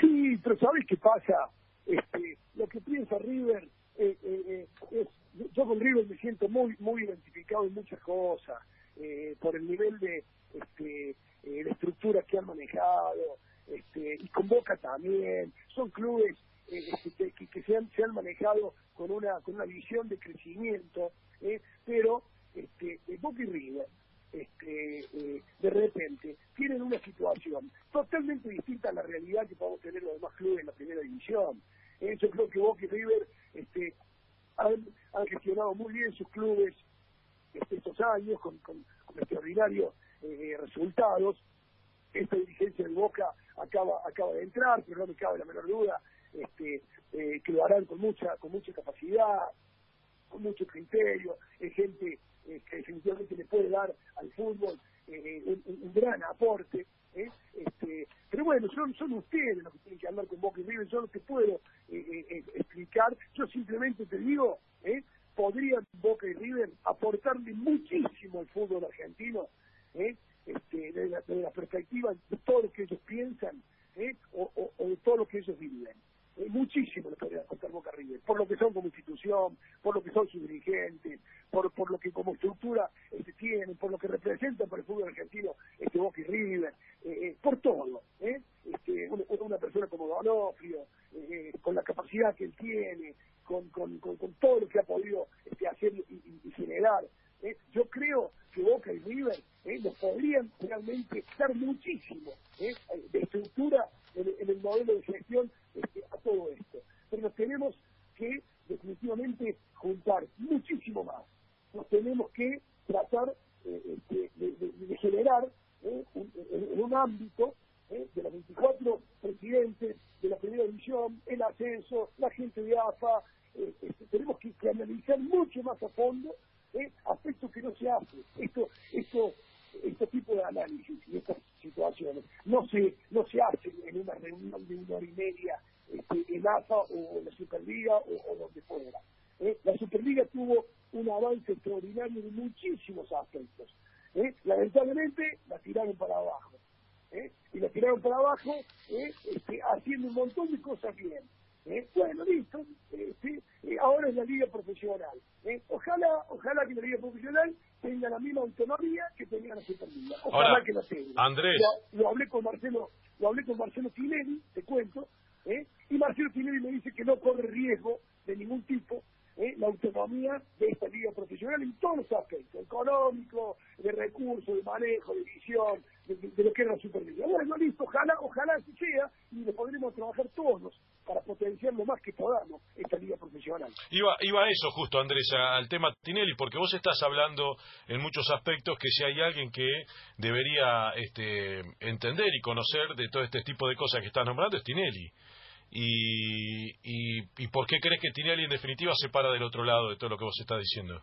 Sí, 0.00 0.36
pero 0.42 0.56
¿sabes 0.58 0.86
qué 0.86 0.96
pasa? 0.96 1.50
Este, 1.84 2.38
lo 2.54 2.68
que 2.68 2.80
piensa 2.80 3.18
River 3.18 3.64
eh, 3.98 4.16
eh, 4.22 4.42
eh, 4.46 4.68
es, 4.92 5.08
yo 5.52 5.66
con 5.66 5.80
River 5.80 6.06
me 6.06 6.16
siento 6.18 6.48
muy 6.48 6.76
muy 6.78 7.02
identificado 7.04 7.64
en 7.64 7.74
muchas 7.74 8.00
cosas, 8.00 8.56
eh, 8.96 9.36
por 9.40 9.56
el 9.56 9.66
nivel 9.66 9.98
de 9.98 10.24
este, 10.54 11.10
eh, 11.10 11.64
de 11.64 11.70
estructuras 11.70 12.24
que 12.26 12.38
han 12.38 12.46
manejado, 12.46 13.38
este, 13.66 14.14
y 14.20 14.28
con 14.28 14.46
Boca 14.48 14.76
también, 14.76 15.52
son 15.74 15.90
clubes 15.90 16.36
que, 16.68 17.32
que 17.46 17.62
se, 17.62 17.76
han, 17.76 18.14
manejado 18.14 18.74
con 18.94 19.10
una 19.10 19.40
con 19.40 19.54
una 19.54 19.64
visión 19.64 20.08
de 20.08 20.18
crecimiento, 20.18 21.12
eh, 21.40 21.60
pero 21.84 22.22
este, 22.54 23.00
eh, 23.08 23.18
Boca 23.20 23.42
y 23.42 23.46
River 23.46 23.86
este, 24.32 25.00
eh, 25.00 25.42
de 25.60 25.70
repente 25.70 26.36
tienen 26.54 26.82
una 26.82 26.98
situación 26.98 27.70
totalmente 27.90 28.48
distinta 28.50 28.90
a 28.90 28.92
la 28.92 29.02
realidad 29.02 29.46
que 29.46 29.56
podemos 29.56 29.80
tener 29.80 30.02
los 30.02 30.14
demás 30.14 30.34
clubes 30.34 30.60
en 30.60 30.66
la 30.66 30.72
primera 30.72 31.00
división. 31.00 31.62
Eh, 32.00 32.16
yo 32.20 32.30
creo 32.30 32.50
que 32.50 32.58
Boca 32.58 32.84
y 32.84 32.88
River 32.88 33.28
este, 33.54 33.94
han, 34.56 34.86
han 35.14 35.26
gestionado 35.26 35.74
muy 35.74 35.92
bien 35.94 36.12
sus 36.12 36.28
clubes 36.28 36.74
este, 37.54 37.76
estos 37.76 37.98
años 38.00 38.38
con, 38.40 38.58
con, 38.58 38.84
con 39.06 39.18
extraordinarios 39.18 39.94
eh, 40.22 40.56
resultados. 40.60 41.42
Esta 42.12 42.36
dirigencia 42.36 42.86
de 42.86 42.94
Boca 42.94 43.32
acaba 43.56 44.00
acaba 44.06 44.32
de 44.34 44.42
entrar, 44.42 44.82
pero 44.86 44.98
no 44.98 45.06
me 45.06 45.14
cabe 45.14 45.38
la 45.38 45.44
menor 45.44 45.66
duda 45.66 46.00
este, 46.34 46.82
eh, 47.12 47.40
que 47.44 47.52
lo 47.52 47.64
harán 47.64 47.84
con 47.84 47.98
mucha 48.00 48.36
con 48.36 48.52
mucha 48.52 48.72
capacidad, 48.72 49.38
con 50.28 50.42
mucho 50.42 50.66
criterio, 50.66 51.36
es 51.58 51.72
gente 51.74 52.18
eh, 52.46 52.60
que 52.68 52.76
definitivamente 52.76 53.36
le 53.36 53.44
puede 53.44 53.68
dar 53.68 53.94
al 54.16 54.30
fútbol 54.32 54.78
eh, 55.06 55.42
un, 55.66 55.92
gran 55.94 56.22
aporte. 56.24 56.86
¿eh? 57.14 57.28
Este, 57.54 58.06
pero 58.30 58.44
bueno, 58.44 58.68
son, 58.74 59.12
ustedes 59.12 59.58
los 59.62 59.72
que 59.72 59.78
tienen 59.80 59.98
que 59.98 60.08
hablar 60.08 60.26
con 60.26 60.40
Boca 60.40 60.60
y 60.60 60.64
River, 60.64 60.86
yo 60.88 61.00
no 61.02 61.08
te 61.08 61.20
puedo 61.20 61.60
explicar, 61.88 63.16
yo 63.34 63.46
simplemente 63.48 64.06
te 64.06 64.18
digo, 64.18 64.58
podrían 65.34 65.86
Boca 65.94 66.26
y 66.26 66.34
River 66.34 66.70
aportarle 66.84 67.52
muchísimo 67.54 68.40
al 68.40 68.48
fútbol 68.48 68.84
argentino, 68.84 69.48
este, 69.94 70.92
desde, 70.92 71.36
la, 71.36 71.50
perspectiva 71.50 72.14
de 72.28 72.36
todo 72.44 72.62
lo 72.62 72.72
que 72.72 72.82
ellos 72.84 73.00
piensan 73.06 73.62
o, 74.32 74.50
o- 74.54 74.72
o 74.76 74.88
de 74.88 74.96
todo 74.98 75.16
lo 75.18 75.26
que 75.26 75.38
ellos 75.38 75.58
viven. 75.58 75.96
Eh, 76.38 76.46
muchísimo 76.50 77.10
le 77.10 77.16
podría 77.16 77.40
aportar 77.40 77.70
Boca 77.72 77.90
River, 77.90 78.20
por 78.20 78.38
lo 78.38 78.46
que 78.46 78.56
son 78.56 78.72
como 78.72 78.86
institución, 78.86 79.58
por 79.82 79.94
lo 79.96 80.02
que 80.04 80.12
son 80.12 80.28
sus 80.28 80.40
dirigentes, 80.42 81.18
por, 81.50 81.70
por 81.72 81.90
lo 81.90 81.98
que 81.98 82.12
como 82.12 82.32
estructura 82.32 82.90
este, 83.10 83.32
tienen, 83.32 83.76
por 83.76 83.90
lo 83.90 83.98
que 83.98 84.06
representan 84.06 84.68
para 84.68 84.80
el 84.80 84.86
fútbol 84.86 85.08
argentino 85.08 85.56
este 85.80 85.98
Boca 85.98 86.20
y 86.20 86.24
River, 86.24 86.72
eh, 87.04 87.18
eh, 87.22 87.36
por 87.42 87.56
todo. 87.60 88.02
¿eh? 88.20 88.40
Este, 88.64 89.08
una, 89.10 89.58
persona 89.58 89.88
como 89.88 90.06
Donofrio, 90.06 90.86
con 91.62 91.74
la 91.74 91.82
capacidad 91.82 92.34
que 92.36 92.44
él 92.44 92.54
tiene, 92.56 93.14
con, 93.42 93.68
con, 93.70 93.98
con, 93.98 94.16
todo 94.34 94.60
lo 94.60 94.68
que 94.68 94.78
ha 94.78 94.82
podido 94.84 95.26
este, 95.46 95.66
hacer 95.66 95.92
y, 96.08 96.50
generar. 96.52 97.04
Yo 97.72 97.84
creo 97.86 98.30
que 98.52 98.62
Boca 98.62 98.92
y 98.92 98.98
River 99.00 99.40
nos 99.80 99.94
podrían 99.96 100.50
realmente 100.60 101.24
dar 101.38 101.54
muchísimo. 101.54 102.34
de 102.58 103.18
estructura 103.20 103.88
en, 104.14 104.26
en 104.40 104.48
el 104.50 104.60
modelo 104.60 104.94
de 104.96 105.02
gestión 105.02 105.50
este, 105.74 106.02
a 106.10 106.16
todo 106.18 106.50
esto. 106.50 106.78
Pero 107.10 107.22
nos 107.22 107.34
tenemos 107.36 107.74
que 108.16 108.42
definitivamente 108.68 109.56
juntar 109.74 110.26
muchísimo 110.38 111.04
más. 111.04 111.22
Nos 111.72 111.88
tenemos 111.88 112.30
que 112.32 112.60
tratar 112.86 113.34
eh, 113.64 113.82
este, 113.96 114.30
de, 114.36 114.52
de- 114.52 114.86
de 114.86 114.96
generar 114.98 115.48
¿eh? 115.82 116.04
un- 116.14 116.32
en, 116.34 116.72
en 116.72 116.80
un 116.82 116.94
ámbito 116.94 117.54
¿eh? 117.90 118.06
de 118.14 118.22
los 118.22 118.32
24 118.32 119.00
presidentes 119.20 119.96
de 120.22 120.28
la 120.28 120.36
primera 120.36 120.64
división, 120.64 121.20
el 121.26 121.42
ascenso, 121.42 122.10
la 122.18 122.30
gente 122.30 122.60
de 122.62 122.76
AFA, 122.78 123.22
eh, 123.54 123.72
este, 123.82 124.06
tenemos 124.06 124.38
que, 124.38 124.52
que 124.54 124.70
analizar 124.70 125.18
mucho 125.18 125.62
más 125.62 125.80
a 125.82 125.88
fondo 125.90 126.34
¿eh? 126.74 126.90
aspectos 127.04 127.50
que 127.52 127.62
no 127.62 127.74
se 127.76 127.88
hacen. 127.90 128.24
Esto, 128.38 128.68
esto, 128.92 129.34
este 129.84 130.06
tipo 130.08 130.34
de 130.34 130.42
análisis 130.44 130.98
y 131.08 131.18
estas 131.18 131.36
situaciones 131.62 132.24
no 132.44 132.66
se, 132.68 132.94
no 133.10 133.26
se 133.26 133.40
hacen 133.42 133.72
en 133.86 134.00
una 134.00 134.14
reunión 134.14 134.66
de 134.66 134.76
una 134.76 134.96
hora 134.96 135.04
y 135.06 135.12
media 135.12 135.56
este, 135.92 136.24
en 136.36 136.46
AFA 136.48 136.76
o 136.76 137.18
en 137.18 137.24
la 137.26 137.30
Superliga 137.32 137.96
o, 137.96 138.32
o 138.32 138.36
donde 138.36 138.60
fuera. 138.62 138.98
¿eh? 139.40 139.56
La 139.64 139.76
Superliga 139.76 140.24
tuvo 140.26 140.66
un 140.92 141.10
avance 141.10 141.52
extraordinario 141.52 142.20
en 142.22 142.34
muchísimos 142.36 143.10
aspectos. 143.12 143.74
¿eh? 144.14 144.34
Lamentablemente 144.44 145.38
la 145.48 145.58
tiraron 145.60 145.96
para 145.96 146.16
abajo. 146.16 146.56
¿eh? 147.12 147.32
Y 147.52 147.60
la 147.60 147.68
tiraron 147.70 148.00
para 148.00 148.16
abajo 148.16 148.64
¿eh? 148.88 149.14
este, 149.24 149.60
haciendo 149.62 150.08
un 150.08 150.14
montón 150.14 150.50
de 150.50 150.60
cosas 150.60 150.94
bien. 150.96 151.22
¿eh? 151.66 151.88
Bueno, 151.94 152.24
listo. 152.24 152.64
eh, 152.92 153.14
sí, 153.22 153.38
eh, 153.64 153.76
ahora 153.80 153.97
es 154.08 154.14
la 154.14 154.24
liga 154.24 154.46
profesional. 154.46 155.18
¿eh? 155.44 155.62
Ojalá, 155.68 156.24
ojalá 156.28 156.66
que 156.66 156.74
la 156.74 156.82
liga 156.82 156.98
profesional 156.98 157.54
tenga 157.80 158.08
la 158.08 158.18
misma 158.18 158.42
autonomía 158.42 159.04
que 159.16 159.26
tenía 159.26 159.54
la 159.54 159.60
Superliga. 159.60 160.16
Ojalá 160.24 160.50
Ahora, 160.50 160.64
que 160.64 160.72
la 160.72 160.82
tenga. 160.82 161.24
Andrés. 161.24 161.60
Lo, 161.92 161.98
lo 162.02 162.08
hablé 162.08 162.28
con 162.28 162.44
Marcelo, 162.44 162.90
lo 163.18 163.28
hablé 163.28 163.44
con 163.44 163.58
Marcelo 163.58 163.90
Tinelli, 163.90 164.42
te 164.54 164.62
cuento, 164.64 165.08
¿eh? 165.44 165.66
y 165.90 165.96
Marcelo 165.96 166.30
Tinelli 166.32 166.60
me 166.60 166.70
dice 166.72 166.92
que 166.92 167.04
no 167.04 167.18
corre 167.18 167.46
riesgo 167.48 168.00
de 168.26 168.36
ningún 168.36 168.62
tipo 168.62 169.02
¿eh? 169.38 169.54
la 169.58 169.68
autonomía 169.68 170.42
de 170.58 170.68
esta 170.68 170.88
liga 170.88 171.10
profesional 171.12 171.62
en 171.62 171.72
todos 171.78 171.98
los 171.98 172.12
aspectos, 172.12 172.62
económico, 172.62 173.56
de 173.78 173.92
recursos, 173.92 174.56
de 174.56 174.62
manejo, 174.62 175.14
de 175.14 175.22
visión, 175.22 175.82
de, 176.06 176.44
lo 176.44 176.52
que 176.52 176.62
es 176.62 176.68
la 176.68 176.78
Superliga. 176.78 177.26
Bueno, 177.26 177.56
listo, 177.56 177.84
ojalá, 177.84 178.14
ojalá 178.20 178.54
así 178.54 178.72
sea 178.76 179.10
y 179.30 179.44
le 179.44 179.52
podremos 179.52 179.94
trabajar 179.94 180.26
todos 180.34 180.74
para 181.06 181.20
potenciar 181.20 181.72
lo 181.74 181.84
más 181.84 182.00
que 182.02 182.12
podamos 182.12 182.60
esta 182.76 182.98
liga 182.98 183.16
profesional. 183.16 183.70
Iba, 183.90 184.16
iba 184.20 184.44
a 184.44 184.48
eso 184.48 184.70
justo, 184.70 184.98
Andrés, 184.98 185.30
al 185.32 185.68
tema 185.68 185.94
Tinelli, 186.02 186.34
porque 186.36 186.58
vos 186.58 186.72
estás 186.74 187.00
hablando 187.02 187.56
en 187.86 188.00
muchos 188.00 188.28
aspectos 188.30 188.78
que 188.78 188.88
si 188.88 189.04
hay 189.04 189.20
alguien 189.20 189.50
que 189.50 189.66
debería 190.16 190.90
este, 190.96 191.60
entender 191.80 192.28
y 192.34 192.40
conocer 192.40 192.94
de 192.96 193.08
todo 193.08 193.22
este 193.22 193.42
tipo 193.42 193.68
de 193.68 193.76
cosas 193.76 194.00
que 194.00 194.08
estás 194.08 194.26
nombrando 194.26 194.56
es 194.56 194.64
Tinelli. 194.64 195.10
Y, 195.70 196.70
y, 196.82 197.18
¿Y 197.38 197.48
por 197.48 197.66
qué 197.66 197.78
crees 197.80 198.00
que 198.00 198.10
Tinelli 198.10 198.44
en 198.44 198.50
definitiva 198.50 198.92
se 198.96 199.10
para 199.10 199.30
del 199.30 199.42
otro 199.42 199.64
lado 199.64 199.90
de 199.90 199.96
todo 199.96 200.10
lo 200.10 200.18
que 200.18 200.24
vos 200.24 200.38
estás 200.40 200.58
diciendo? 200.58 201.02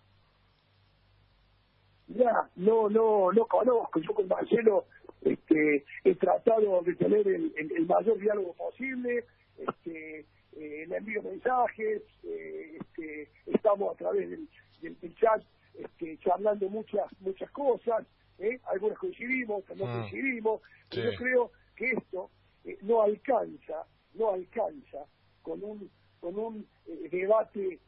Ya, 2.08 2.50
no, 2.56 2.90
no, 2.90 3.32
no 3.32 3.46
conozco. 3.46 4.00
Yo 4.00 4.14
con 4.14 4.28
Marcelo 4.28 4.86
este, 5.22 5.86
he 6.04 6.16
tratado 6.16 6.82
de 6.82 6.96
tener 6.96 7.28
el, 7.28 7.54
el 7.58 7.86
mayor 7.86 8.20
diálogo 8.20 8.54
posible 8.54 9.26
este, 9.58 10.26
eh, 10.56 10.86
le 10.88 10.98
envío 10.98 11.22
mensajes, 11.22 12.02
eh, 12.24 12.78
este, 12.80 13.30
estamos 13.46 13.94
a 13.94 13.98
través 13.98 14.30
del, 14.30 14.48
del, 14.82 15.16
chat 15.16 15.44
este, 15.78 16.18
charlando 16.20 16.70
muchas 16.70 17.06
muchas 17.20 17.50
cosas, 17.52 18.06
¿eh? 18.40 18.60
algunas 18.72 18.98
coincidimos, 18.98 19.64
otras 19.64 19.78
no 19.78 19.86
mm. 19.86 20.00
coincidimos, 20.00 20.62
pero 20.90 21.12
yo 21.12 21.18
creo 21.18 21.52
que 21.76 21.92
esto 21.92 22.30
eh, 22.66 22.78
no 22.82 23.02
alcanza, 23.02 23.86
no 24.16 24.32
alcanza 24.34 25.06
con 25.42 25.64
un 25.64 25.90
con 26.20 26.38
un 26.38 26.68
eh, 26.88 27.10
debate 27.12 27.80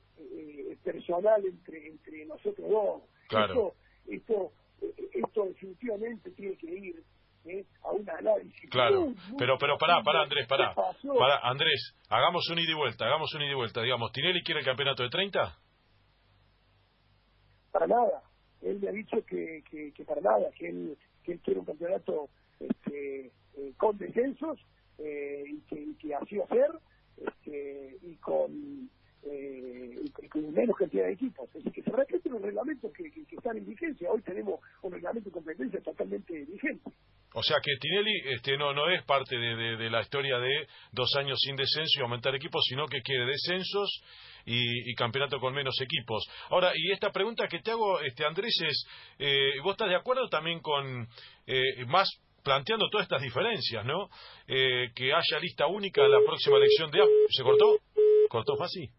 personal 0.84 1.46
entre 1.46 1.88
entre 1.88 2.26
nosotros 2.26 2.70
dos. 2.70 3.02
Claro. 3.28 3.74
Esto, 4.08 4.52
esto, 4.82 4.98
esto 5.14 5.46
definitivamente 5.46 6.32
tiene 6.32 6.56
que 6.58 6.68
ir 6.68 7.04
¿eh? 7.46 7.66
a 7.84 7.92
un 7.92 8.10
análisis. 8.10 8.70
Claro, 8.70 9.14
pero 9.38 9.58
pero 9.58 9.78
pará, 9.78 10.02
pará 10.04 10.22
Andrés, 10.22 10.48
pará. 10.48 10.74
pará. 10.74 11.40
Andrés, 11.44 11.96
hagamos 12.10 12.50
un 12.50 12.60
ida 12.60 12.72
y 12.72 12.76
vuelta, 12.76 13.06
hagamos 13.06 13.34
un 13.34 13.42
ida 13.42 13.52
y 13.52 13.56
vuelta. 13.56 13.82
Digamos, 13.82 14.12
¿Tinelli 14.12 14.44
quiere 14.44 14.62
el 14.62 14.66
campeonato 14.66 15.04
de 15.04 15.10
30? 15.10 15.58
Para 17.72 17.88
nada. 17.88 18.24
Él 18.62 18.80
me 18.80 18.90
ha 18.90 18.92
dicho 18.92 19.24
que, 19.26 19.64
que, 19.70 20.04
para 20.04 20.22
nada, 20.22 20.50
que 20.58 20.70
él, 20.70 20.98
que 21.24 21.34
él 21.34 21.40
quiere 21.42 21.60
un 21.60 21.66
campeonato 21.66 22.30
este, 22.60 23.32
eh, 23.56 23.74
con 23.78 23.98
descensos 23.98 24.60
eh, 25.00 25.44
y, 25.48 25.62
que, 25.62 25.82
y 25.82 25.94
que 25.96 26.16
así 26.16 26.38
va 26.38 26.48
ser 26.48 26.72
este, 27.18 27.98
y 28.02 28.16
con 28.18 28.90
eh, 29.24 29.96
y 30.22 30.28
con 30.30 30.54
menos 30.54 30.76
cantidad 30.78 31.06
de 31.06 31.14
equipos. 31.14 31.48
Es 31.50 31.56
decir, 31.56 31.72
que 31.72 31.82
se 31.84 31.96
respeten 31.96 32.32
los 32.34 32.42
reglamentos 32.42 32.92
que, 32.94 33.12
que, 33.12 33.36
están 33.36 33.58
en 33.58 33.66
vigencia. 33.66 34.10
Hoy 34.10 34.22
tenemos 34.22 34.60
un 34.82 34.92
reglamento 34.92 35.30
de 35.30 35.34
competencia 35.34 35.82
totalmente 35.82 36.46
vigente. 36.46 36.92
O 37.34 37.44
sea 37.44 37.58
que 37.62 37.76
Tinelli 37.80 38.34
este, 38.34 38.58
no, 38.58 38.74
no 38.74 38.90
es 38.90 39.04
parte 39.04 39.38
de, 39.38 39.90
la 39.90 40.02
historia 40.02 40.40
de 40.40 40.68
dos 40.92 41.14
años 41.18 41.38
sin 41.40 41.56
descenso 41.56 42.00
y 42.00 42.02
aumentar 42.02 42.34
equipos, 42.36 42.64
sino 42.68 42.88
que 42.88 43.02
quiere 43.02 43.26
descensos 43.26 44.02
y, 44.46 44.96
campeonato 44.96 45.40
con 45.40 45.54
menos 45.54 45.76
equipos. 45.82 46.26
Ahora, 46.50 46.72
y 46.74 46.92
esta 46.92 47.12
pregunta 47.12 47.48
que 47.48 47.60
te 47.60 47.72
hago, 47.72 48.00
este, 48.00 48.26
Andrés, 48.26 48.58
es, 48.66 48.86
eh, 49.20 49.60
¿vos 49.62 49.74
estás 49.74 49.90
de 49.90 49.98
acuerdo 49.98 50.30
también 50.30 50.62
con 50.62 51.08
eh, 51.46 51.86
más 51.88 52.10
planteando 52.48 52.88
todas 52.90 53.04
estas 53.04 53.22
diferencias, 53.22 53.84
¿no? 53.84 54.08
Eh, 54.48 54.90
que 54.96 55.12
haya 55.12 55.40
lista 55.42 55.68
única 55.68 56.06
en 56.06 56.12
la 56.12 56.22
próxima 56.26 56.56
elección 56.56 56.90
de... 56.90 57.04
¿Se 57.30 57.44
cortó? 57.44 57.76
¿Cortó 58.30 58.56
fácil? 58.56 58.90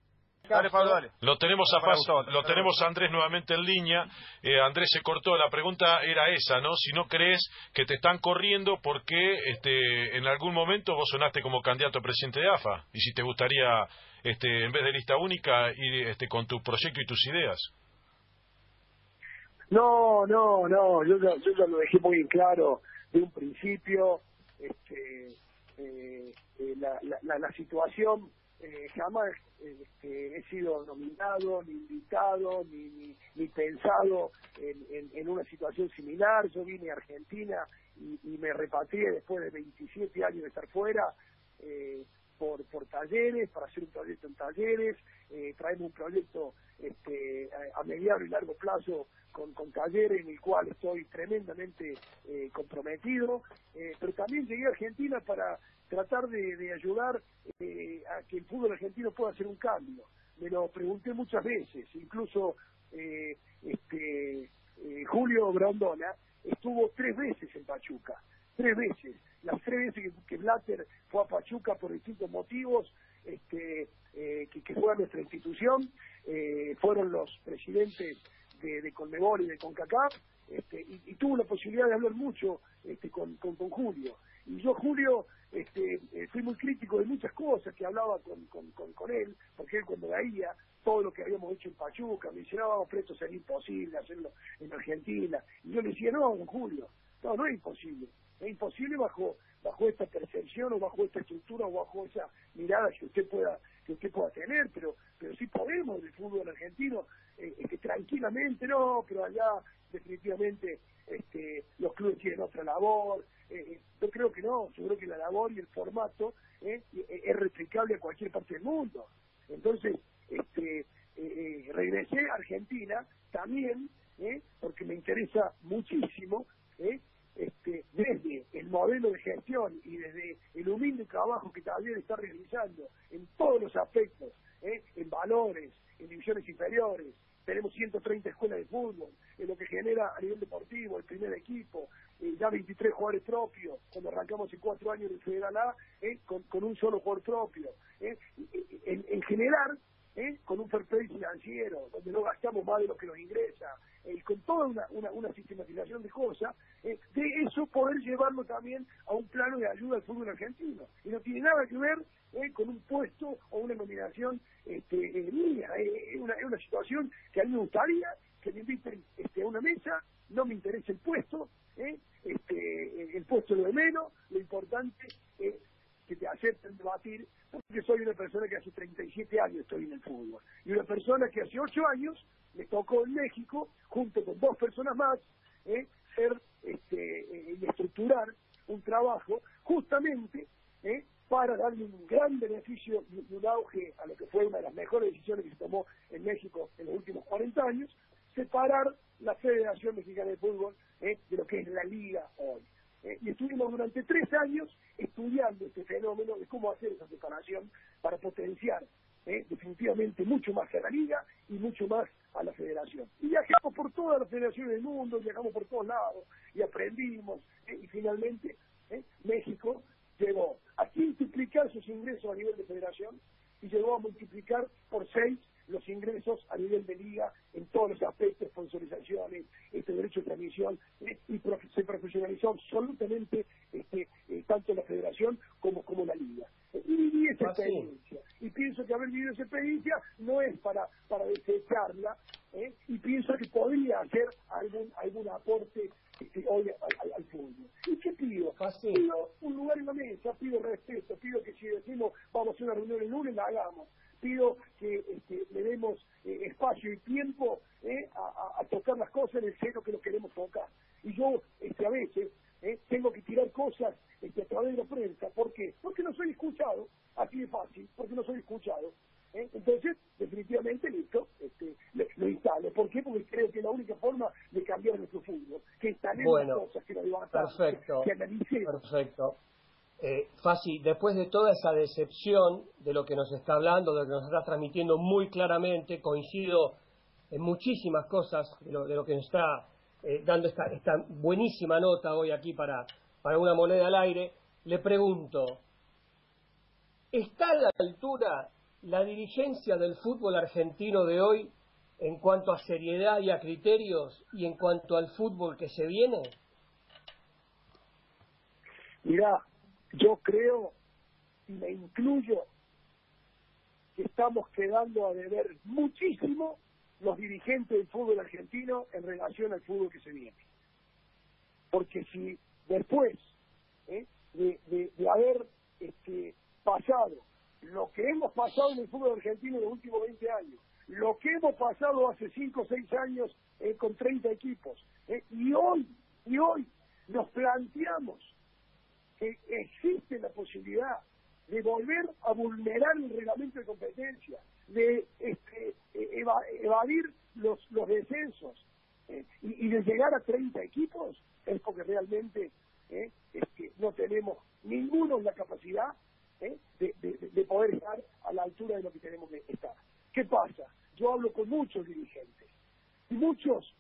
Lo 1.21 1.37
tenemos 1.39 1.71
a 1.75 2.31
lo 2.31 2.43
tenemos 2.43 2.81
Andrés 2.83 3.11
nuevamente 3.11 3.55
en 3.55 3.63
línea. 3.63 4.07
Eh, 4.43 4.61
Andrés 4.61 4.89
se 4.93 5.01
cortó. 5.01 5.37
La 5.37 5.49
pregunta 5.49 6.01
era 6.03 6.29
esa, 6.29 6.61
¿no? 6.61 6.75
Si 6.75 6.93
no 6.93 7.07
crees 7.07 7.41
que 7.73 7.87
te 7.87 7.95
están 7.95 8.19
corriendo 8.19 8.79
porque 8.83 9.35
este, 9.47 10.17
en 10.17 10.27
algún 10.27 10.53
momento 10.53 10.95
vos 10.95 11.09
sonaste 11.11 11.41
como 11.41 11.63
candidato 11.63 11.99
a 12.01 12.03
presidente 12.03 12.41
de 12.41 12.49
AFA 12.49 12.85
y 12.93 13.01
si 13.01 13.15
te 13.15 13.23
gustaría, 13.23 13.87
este, 14.25 14.65
en 14.65 14.73
vez 14.73 14.85
de 14.85 14.93
lista 14.93 15.17
única, 15.17 15.71
ir 15.73 16.09
este, 16.09 16.29
con 16.29 16.47
tu 16.47 16.63
proyecto 16.63 17.01
y 17.01 17.07
tus 17.07 17.27
ideas. 17.27 17.59
No, 19.71 20.27
no, 20.27 20.69
no. 20.69 21.05
Yo 21.05 21.17
ya, 21.19 21.35
yo 21.45 21.51
ya 21.59 21.67
lo 21.67 21.79
dejé 21.79 21.99
muy 21.99 22.21
en 22.21 22.29
claro 22.29 22.81
de 23.13 23.23
un 23.23 23.31
principio. 23.31 24.21
Este, 24.59 25.37
eh, 25.77 26.35
eh, 26.59 26.75
la, 26.79 26.99
la, 27.23 27.39
la 27.39 27.53
situación 27.53 28.29
eh, 28.61 28.89
jamás 28.97 29.33
este, 29.61 30.39
he 30.39 30.43
sido 30.45 30.85
nominado, 30.85 31.63
ni 31.63 31.73
invitado, 31.73 32.65
ni, 32.65 33.17
pensado 33.55 34.33
en, 34.59 35.11
en, 35.15 35.29
una 35.29 35.45
situación 35.45 35.89
similar. 35.91 36.49
Yo 36.51 36.65
vine 36.65 36.91
a 36.91 36.95
Argentina 36.95 37.67
y, 37.97 38.37
me 38.39 38.53
repatrié 38.53 39.13
después 39.13 39.45
de 39.45 39.51
27 39.51 40.25
años 40.25 40.43
de 40.43 40.49
estar 40.49 40.67
fuera 40.69 41.15
eh, 41.61 42.05
por, 42.39 42.65
por 42.65 42.87
talleres, 42.87 43.49
para 43.51 43.67
hacer 43.67 43.85
un 43.85 43.91
proyecto 43.91 44.27
en 44.27 44.35
talleres. 44.35 44.97
Eh, 45.31 45.55
traemos 45.59 45.87
un 45.87 45.93
proyecto 45.93 46.55
este, 46.79 47.51
a, 47.75 47.83
mediano 47.85 48.25
y 48.25 48.29
largo 48.29 48.55
plazo 48.55 49.09
con, 49.33 49.53
con 49.53 49.73
talleres 49.73 50.23
en 50.23 50.31
el 50.31 50.41
cual 50.41 50.69
estoy 50.69 51.05
tremendamente 51.07 51.95
eh, 52.27 52.51
comprometido. 52.53 53.43
pero 54.01 54.13
también 54.13 54.47
llegué 54.47 54.67
a 54.67 54.71
Argentina 54.71 55.21
para 55.21 55.59
tratar 55.89 56.29
de, 56.29 56.73
ayudar 56.73 57.21
eh, 57.59 58.03
a 58.09 58.23
que 58.23 58.39
el 58.39 58.45
fútbol 58.45 58.73
argentino 58.73 59.11
pueda 59.11 59.33
hacer 59.33 59.47
un 59.47 59.57
cambio. 59.57 60.05
Me 60.39 60.51
lo 60.51 60.69
pregunté 60.69 61.13
muchas 61.15 61.43
veces, 61.43 61.87
incluso 61.95 62.57
eh, 62.93 63.37
este, 63.63 64.51
eh, 64.85 65.05
Julio 65.07 65.53
Grondona 65.53 66.15
estuvo 66.45 66.91
tres 66.95 67.17
veces 67.17 67.55
en 67.57 67.65
Pachuca, 67.65 68.15
tres 68.59 68.77
veces. 68.77 69.17
Las 69.43 69.63
tres 69.63 69.95
veces 69.95 70.13
que, 70.27 70.37
Blatter 70.37 70.87
fue 71.09 71.23
a 71.23 71.27
Pachuca 71.27 71.77
por 71.77 71.93
distintos 71.93 72.31
motivos, 72.31 72.93
este, 73.25 73.89
que, 74.13 74.63
que, 74.65 74.75
fue 74.75 74.93
a 74.93 74.97
nuestra 74.97 75.21
institución, 75.21 75.91
fueron 76.81 77.13
los 77.13 77.31
presidentes 77.45 78.19
de, 78.61 78.83
de 78.83 78.93
Conmebol 78.93 79.43
y 79.43 79.47
de 79.47 79.59
CONCACAF, 79.59 80.13
este, 80.51 80.81
y, 80.81 81.15
tuvo 81.17 81.37
la 81.37 81.45
posibilidad 81.45 81.87
de 81.87 81.95
hablar 81.95 82.13
mucho 82.13 82.61
este, 82.85 83.11
con, 83.11 83.37
con, 83.37 83.55
Julio. 83.57 84.17
Y 84.47 84.61
yo, 84.61 84.73
Julio, 84.75 85.27
este, 85.53 86.01
eh, 86.13 86.27
fui 86.29 86.43
muy 86.43 86.55
crítico 86.55 86.99
de 86.99 87.05
muchas 87.05 87.33
cosas 87.33 87.75
que 87.75 87.85
hablaba 87.85 88.19
con, 88.21 88.47
con, 88.47 88.93
con, 88.93 89.11
él, 89.11 89.37
porque 89.57 89.79
él 89.79 89.85
cuando 89.85 90.09
veía 90.09 90.55
todo 90.85 91.03
lo 91.03 91.13
que 91.13 91.23
habíamos 91.23 91.53
hecho 91.55 91.69
en 91.69 91.75
Pachuca, 91.75 92.31
me 92.31 92.41
decía, 92.41 92.61
no, 92.61 92.87
pero 92.89 93.01
esto 93.01 93.15
sería 93.15 93.37
imposible 93.37 93.99
hacerlo 93.99 94.33
en 94.61 94.73
Argentina. 94.73 95.43
Y 95.65 95.73
yo 95.73 95.83
le 95.83 95.91
decía, 95.91 96.13
no, 96.13 96.35
Julio, 96.47 96.89
no, 97.23 97.35
no 97.35 97.47
es 97.47 97.55
imposible. 97.55 98.09
Es 98.41 98.49
imposible 98.49 98.97
bajo 98.97 99.37
bajo 99.63 99.89
esta 99.89 100.07
percepción 100.07 100.73
o 100.73 100.79
bajo 100.79 101.05
esta 101.05 101.19
estructura 101.21 101.67
o 101.67 101.73
bajo 101.73 102.07
esa 102.07 102.29
mirada 102.55 102.91
que 102.93 103.07
usted 103.07 103.29
pueda 103.29 103.59
que 103.85 103.93
usted 103.93 104.11
pueda 104.11 104.31
tener, 104.31 104.71
pero 104.73 104.95
pero 105.19 105.35
sí 105.37 105.47
podemos 105.47 106.01
del 106.01 106.13
fútbol 106.13 106.49
argentino 106.49 107.07
eh, 107.37 107.55
que 107.69 107.79
tranquilamente, 107.79 108.67
no, 108.67 109.05
pero 109.07 109.25
allá 109.25 109.63
definitivamente 109.93 110.81
este, 111.07 111.65
los 111.79 111.95
clubes 111.95 112.19
tienen 112.19 112.41
otra 112.41 112.63
labor, 112.65 113.25
eh, 113.51 113.65
eh, 113.73 113.81
yo 114.01 114.11
creo 114.11 114.31
que 114.31 114.43
no, 114.43 114.71
yo 114.73 114.87
creo 114.87 114.99
que 114.99 115.07
la 115.07 115.17
labor 115.17 115.53
y 115.53 115.59
el 115.59 115.67
formato 115.69 116.35
eh, 116.61 116.83
es 116.93 117.37
replicable 117.37 117.95
a 117.95 117.99
cualquier 117.99 118.31
parte 118.31 118.55
del 118.55 118.63
mundo. 118.63 119.07
Entonces, 119.49 119.97
este, 120.29 120.87
regresé 121.73 122.29
a 122.29 122.35
Argentina 122.35 123.07
también, 123.31 123.89
porque 124.61 124.85
me 124.85 124.95
interesa 124.95 125.53
muchísimo, 125.63 126.47
este, 127.35 127.85
desde 127.93 128.47
el 128.53 128.69
modelo 128.69 129.11
de 129.13 129.19
gestión 129.21 129.81
y 129.85 129.97
desde 129.97 130.39
el 130.55 130.69
humilde 130.69 131.07
también 131.79 131.99
está 131.99 132.17
realizando 132.17 132.89
en 133.13 133.25
todos 133.37 133.63
los 133.63 133.77
aspectos, 133.77 134.33
en 134.63 135.09
valores, 135.09 135.71
en 136.01 136.09
divisiones 136.09 136.49
inferiores, 136.49 137.07
tenemos 137.45 137.73
130 137.73 138.31
escuelas 138.31 138.59
de 138.59 138.65
fútbol, 138.65 139.11
en 139.39 139.47
lo 139.47 139.57
que 139.57 139.65
genera 139.67 140.13
a 140.17 140.21
nivel 140.21 140.41
deportivo 140.41 140.99
el 140.99 141.05
primer 141.05 141.33
equipo, 141.35 141.89
eh, 142.21 142.35
ya 142.37 142.51
23 142.51 142.93
jugadores 142.93 143.23
propios, 143.23 143.79
cuando 143.93 144.11
arrancamos 144.11 144.53
en 144.53 144.59
cuatro 144.59 144.91
años 144.91 145.13
en 145.13 145.21
Federal 145.21 145.57
A, 145.57 145.77
eh, 146.03 146.19
con, 146.27 146.43
un 146.65 146.77
solo 146.77 146.99
jugador 146.99 147.23
propio. 147.23 147.71
Eh, 148.01 148.19
en, 148.85 149.07
en, 149.09 149.23
general, 149.23 149.79
con 150.45 150.59
un 150.59 150.69
fair 150.69 150.85
play 150.85 151.07
financiero, 151.07 151.89
donde 151.93 152.11
no 152.11 152.23
gastamos 152.23 152.65
más 152.65 152.81
de 152.81 152.89
lo 152.89 152.97
que 152.97 153.07
nos 153.07 153.17
ingresa, 153.17 153.73
y 154.05 154.21
con 154.23 154.41
toda 154.41 154.67
una, 154.67 154.87
una, 154.91 155.13
una 155.13 155.33
sistematización 155.33 156.03
cosas, 156.83 156.99
de 157.15 157.43
eso 157.43 157.67
poder 157.67 157.99
llevarlo 157.99 158.45
también 158.45 158.87
a 159.07 159.15
un 159.15 159.27
plano 159.29 159.59
de 159.59 159.69
ayuda 159.69 159.97
al 159.97 160.03
fútbol 160.03 160.29
argentino. 160.29 160.85
Y 161.05 161.11
no 161.11 161.21
tiene 161.21 161.41
nada 161.41 161.67
que 161.67 161.77
ver 161.77 161.99
con 162.53 162.69
un 162.69 162.79
puesto 162.81 163.39
o 163.51 163.59
una 163.59 163.75
nominación 163.75 164.41
este, 164.65 164.97
mía, 165.33 165.69
es 165.77 166.21
una, 166.21 166.35
es 166.35 166.45
una 166.45 166.59
situación 166.59 167.11
que 167.33 167.41
a 167.41 167.45
mí 167.45 167.53
me 167.53 167.59
gustaría 167.59 168.09
que 168.41 168.53
me 168.53 168.61
inviten 168.61 169.03
este, 169.17 169.43
a 169.43 169.47
una 169.47 169.61
mesa, 169.61 170.03
no 170.29 170.45
me 170.45 170.55
interesa 170.55 170.93
el 170.93 170.99
puesto, 170.99 171.49
¿eh? 171.77 171.99
este, 172.25 173.17
el 173.17 173.25
puesto 173.25 173.55
lo 173.55 173.65
de 173.65 173.73
menos, 173.73 174.13
lo 174.31 174.39
importante 174.39 175.09
es 175.39 175.55
que 176.07 176.17
te 176.17 176.27
acepten 176.27 176.77
debatir, 176.77 177.27
porque 177.51 177.83
soy 177.83 178.03
una 178.03 178.13
persona 178.13 178.47
que 178.47 178.57
hace 178.57 178.71
37 178.71 179.41
años 179.41 179.61
estoy 179.61 179.85
en 179.85 179.95
el 179.95 180.01
fútbol, 180.01 180.41
y 180.65 180.73
una 180.73 180.85
persona 180.85 181.29
que 181.29 181.43
hace 181.43 181.59
8 181.59 181.89
años 181.89 182.25
me 182.55 182.65
tocó 182.67 183.05
en 183.05 183.15
México, 183.15 183.69
junto 183.89 184.25
con 184.25 184.39
dos 184.39 184.57
personas 184.57 184.97
más, 184.97 185.19
¿eh? 185.65 185.87
Ser 186.19 186.41
estructurar 187.63 188.29
un 188.67 188.83
trabajo 188.83 189.41
justamente 189.63 190.49
¿eh? 190.83 191.05
para 191.29 191.57
darle 191.57 191.85
un 191.85 192.07
gran 192.07 192.41
beneficio 192.41 193.05
y 193.13 193.35
un 193.35 193.47
auge 193.47 193.95
a 193.99 194.07
lo 194.07 194.17
que 194.17 194.27
fue 194.27 194.47
una 194.47 194.59
de 194.59 194.65
las 194.65 194.75
mejores 194.75 195.13
decisiones 195.13 195.45
que 195.45 195.51
se 195.53 195.57
tomó 195.57 195.87
en 196.11 196.25
México 196.25 196.71
en 196.79 196.87
los 196.87 196.97
últimos 196.97 197.25
40 197.27 197.63
años, 197.63 197.97
separar 198.35 198.95
la 199.21 199.35
Federación 199.37 199.97
Mexicana 199.97 200.31
de 200.31 200.37
Fútbol 200.37 200.75
¿eh? 201.01 201.19
de 201.31 201.37
lo 201.37 201.47
que 201.47 201.61
es 201.61 201.69
la 201.69 201.85
liga 201.85 202.27
hoy. 202.37 202.63
¿eh? 203.05 203.19
y 203.23 203.31
estuvimos 203.31 203.71
durante 203.71 204.03
tres 204.03 204.33
años 204.35 204.69
estudiando 204.97 205.67
este 205.67 205.85
fenómeno 205.85 206.37
de 206.37 206.47
cómo 206.47 206.73
hacer 206.73 206.93
esa 206.93 207.07
separación 207.09 207.71
para 208.01 208.17
potenciar 208.17 208.85
¿eh? 209.27 209.47
definitivamente 209.49 210.25
mucho 210.25 210.53
más 210.53 210.73
a 210.75 210.81
la 210.81 210.91
liga 210.91 211.25
y 211.49 211.55
mucho 211.55 211.87
más 211.87 212.09
a 212.35 212.43
la 212.43 212.53
federación. 212.53 213.09
Y 213.21 213.29
viajamos 213.29 213.75
por 213.75 213.93
todas 213.93 214.21
las 214.21 214.29
federaciones 214.29 214.73
del 214.73 214.83
mundo, 214.83 215.19
viajamos 215.19 215.53
por 215.53 215.65
todos 215.67 215.87
lados 215.87 216.25
y 216.55 216.63
aprendimos 216.63 217.41
y 217.67 217.87
finalmente 217.89 218.57
México 219.25 219.83
llegó 220.19 220.59
a 220.77 220.87
quintuplicar 220.89 221.71
sus 221.73 221.87
ingresos 221.89 222.33
a 222.33 222.37
nivel 222.37 222.57
de 222.57 222.65
federación 222.65 223.21
y 223.61 223.69
llegó 223.69 223.97
a 223.97 223.99
multiplicar 223.99 224.69
por 224.89 225.07
seis 225.13 225.39
los 225.69 225.89
ingresos 225.89 226.45
a 226.51 226.57
nivel 226.57 226.85
de 226.87 226.97
liga 226.97 227.33
en 227.53 227.67
todos 227.67 227.91
los 227.91 228.03
aspectos, 228.03 228.49
sponsorizaciones, 228.49 229.47
este 229.73 229.93
derecho 229.93 230.21
de 230.21 230.27
transmisión, 230.27 230.79
eh, 231.01 231.19
y 231.29 231.41
se 231.75 231.85
profesionalizó 231.85 232.51
absolutamente 232.51 233.47
este, 233.73 234.09
eh, 234.29 234.45
tanto 234.47 234.75
la 234.75 234.83
federación 234.83 235.39
como, 235.61 235.83
como 235.83 236.05
la 236.05 236.15
liga. 236.15 236.47
Y 236.73 236.97
viví 236.97 237.29
esa 237.29 237.47
ah, 237.47 237.51
experiencia. 237.51 238.21
Y 238.41 238.51
pienso 238.51 238.85
que 238.85 238.95
haber 238.95 239.09
vivido 239.09 239.33
esa 239.33 239.43
experiencia 239.43 240.01
no 240.19 240.41
es 240.41 240.59
para, 240.59 240.89
para 241.09 241.25
desecharla, 241.27 242.17
¿eh? 242.53 242.73
y 242.89 242.99
pienso 242.99 243.35
que 243.37 243.49
podría 243.49 244.01
hacer 244.01 244.27
algún, 244.49 244.93
algún 244.97 245.29
aporte 245.29 245.91
este, 246.21 246.45
hoy 246.49 246.71
al, 247.17 247.25
fútbol. 247.25 247.55
¿Y 247.87 247.97
qué 247.97 248.13
pido? 248.13 248.55
Ah, 248.61 248.73
pido 248.81 249.33
un 249.41 249.55
lugar 249.55 249.79
en 249.79 249.87
la 249.87 249.93
mesa, 249.93 250.33
pido 250.35 250.61
respeto, 250.63 251.17
pido 251.17 251.43
que 251.43 251.53
si 251.55 251.67
decimos 251.67 252.13
vamos 252.33 252.49
a 252.49 252.51
hacer 252.53 252.65
una 252.65 252.75
reunión 252.75 253.03
el 253.03 253.09
lunes, 253.09 253.35
la 253.35 253.45
hagamos 253.45 253.89
pido 254.21 254.57
que 254.79 255.05
este, 255.11 255.45
le 255.53 255.63
demos 255.63 255.99
eh, 256.25 256.41
espacio 256.47 256.93
y 256.93 256.99
tiempo 256.99 257.61
eh, 257.83 258.09
a, 258.15 258.65
tocar 258.71 258.99
las 258.99 259.11
cosas 259.11 259.43
en 259.43 259.49
el 259.49 259.59
seno 259.59 259.83
que 259.83 259.93
lo 259.93 260.01
queremos 260.01 260.33
tocar. 260.33 260.67
Y 261.03 261.15
yo 261.15 261.43
este, 261.61 261.87
a 261.87 261.91
veces 261.91 262.29
eh, 262.63 262.79
tengo 262.89 263.13
que 263.13 263.23
tirar 263.23 263.51
cosas 263.53 263.95
este, 264.21 264.43
a 264.43 264.47
través 264.47 264.77
de 264.77 264.83
la 264.83 264.89
prensa. 264.89 265.29
¿Por 265.31 265.53
qué? 265.53 265.75
Porque 265.81 266.03
no 266.03 266.13
soy 266.15 266.31
escuchado, 266.31 266.89
así 267.17 267.41
de 267.41 267.47
fácil, 267.47 267.89
porque 267.97 268.15
no 268.15 268.25
soy 268.25 268.41
escuchado. 268.41 268.93
Entonces, 269.33 269.97
definitivamente, 270.19 270.91
listo, 270.91 271.29
este, 271.41 271.77
lo 272.17 272.29
instalo. 272.29 272.73
¿Por 272.73 272.89
qué? 272.89 273.03
Porque 273.03 273.25
creo 273.27 273.51
que 273.51 273.59
es 273.59 273.65
la 273.65 273.71
única 273.71 273.95
forma 273.97 274.33
de 274.51 274.65
cambiar 274.65 274.99
nuestro 274.99 275.21
fútbol, 275.21 275.61
que 275.79 275.91
instalemos 275.91 276.47
las 276.47 276.57
cosas, 276.57 276.85
que 276.85 276.95
lo 276.95 277.03
levantamos, 277.03 277.57
perfecto, 277.57 278.03
que 278.05 278.13
analicemos. 278.13 278.81
Perfecto. 278.81 279.37
Eh, 280.01 280.28
Fasi, 280.43 280.79
después 280.79 281.17
de 281.17 281.27
toda 281.27 281.53
esa 281.53 281.73
decepción 281.73 282.63
de 282.79 282.93
lo 282.93 283.05
que 283.05 283.17
nos 283.17 283.31
está 283.33 283.55
hablando, 283.55 283.93
de 283.93 284.01
lo 284.01 284.07
que 284.07 284.13
nos 284.13 284.25
está 284.25 284.43
transmitiendo 284.45 284.97
muy 284.97 285.31
claramente, 285.31 286.01
coincido 286.01 286.75
en 287.31 287.43
muchísimas 287.43 288.07
cosas 288.07 288.49
de 288.61 288.73
lo, 288.73 289.05
que 289.05 289.15
nos 289.17 289.25
está 289.25 289.67
eh, 290.03 290.23
dando 290.25 290.49
esta, 290.49 290.67
esta, 290.73 290.93
buenísima 291.09 291.81
nota 291.81 292.15
hoy 292.15 292.31
aquí 292.31 292.53
para, 292.53 292.87
para 293.21 293.39
una 293.39 293.55
moneda 293.55 293.89
al 293.89 293.97
aire, 293.97 294.33
le 294.65 294.79
pregunto, 294.79 295.59
¿está 297.11 297.51
a 297.51 297.55
la 297.55 297.71
altura 297.79 298.49
la 298.83 299.03
dirigencia 299.03 299.77
del 299.77 299.97
fútbol 299.97 300.37
argentino 300.37 301.05
de 301.05 301.21
hoy 301.21 301.51
en 301.99 302.19
cuanto 302.21 302.53
a 302.53 302.59
seriedad 302.59 303.19
y 303.21 303.31
a 303.31 303.41
criterios 303.41 304.25
y 304.33 304.47
en 304.47 304.57
cuanto 304.57 304.97
al 304.97 305.09
fútbol 305.11 305.57
que 305.57 305.69
se 305.69 305.87
viene? 305.87 306.23
Mira, 309.05 309.43
yo 309.93 310.17
creo, 310.17 310.73
y 311.47 311.53
me 311.53 311.71
incluyo, 311.71 312.45
que 313.97 314.03
estamos 314.03 314.49
quedando 314.51 315.09
a 315.09 315.15
deber 315.15 315.57
muchísimo 315.65 316.59
los 317.01 317.17
dirigentes 317.17 317.79
del 317.79 317.87
fútbol 317.89 318.21
argentino 318.21 318.87
en 318.93 319.03
relación 319.03 319.53
al 319.53 319.61
fútbol 319.63 319.91
que 319.91 320.01
se 320.01 320.13
viene. 320.13 320.37
Porque 321.71 322.05
si 322.13 322.39
después 322.69 323.17
¿eh? 323.89 324.07
de, 324.35 324.91
haber 325.09 325.47
este, 325.81 326.35
pasado 326.65 327.15
lo 327.63 327.91
que 327.93 328.09
hemos 328.09 328.33
pasado 328.33 328.71
en 328.71 328.79
el 328.79 328.89
fútbol 328.89 329.13
argentino 329.13 329.57
en 329.57 329.65
los 329.65 329.73
últimos 329.73 330.03
20 330.03 330.31
años, 330.31 330.61
lo 330.87 331.19
que 331.19 331.33
hemos 331.33 331.55
pasado 331.57 332.09
hace 332.09 332.31
5 332.31 332.63
o 332.63 332.67
6 332.67 332.93
años 332.95 333.37
eh, 333.61 333.75
con 333.77 333.95
30 333.95 334.31
equipos, 334.31 334.85
¿eh? 335.09 335.25
y 335.31 335.53
hoy, 335.53 335.87
y 336.25 336.39
hoy 336.39 336.67
nos 337.09 337.29
planteamos 337.31 338.19
que 339.19 339.39
existe 339.49 340.19
la 340.19 340.29
posibilidad 340.31 340.99
de 341.49 341.63
volver 341.63 342.09
a 342.23 342.33
vulnerar 342.33 342.97
el 342.97 343.11
reglamento 343.11 343.59
de 343.59 343.65
competencia, 343.65 344.39
de 344.69 345.07
este, 345.19 345.75
e-, 345.95 346.25
evadir 346.63 347.13
los, 347.35 347.59
descensos 347.89 348.65
eh, 349.09 349.25
y, 349.43 349.69
de 349.69 349.83
llegar 349.83 350.15
a 350.15 350.21
30 350.21 350.63
equipos, 350.63 351.17
es 351.47 351.61
porque 351.63 351.85
realmente 351.85 352.51
eh, 352.91 353.11
no 353.79 353.93
tenemos 353.93 354.39
ninguno 354.63 355.21
la 355.21 355.33
capacidad 355.33 355.95
eh, 356.41 356.57
de, 356.79 356.95
de, 357.01 357.45
poder 357.45 357.75
estar 357.75 357.99
a 358.25 358.33
la 358.33 358.43
altura 358.43 358.77
de 358.77 358.83
lo 358.83 358.93
que 358.93 358.99
tenemos 358.99 359.31
que 359.31 359.43
estar. 359.49 359.75
¿Qué 360.13 360.25
pasa? 360.25 360.65
Yo 360.97 361.15
hablo 361.15 361.33
con 361.33 361.49
muchos 361.49 361.87
dirigentes 361.87 362.49
y 363.11 363.15
muchos 363.15 363.75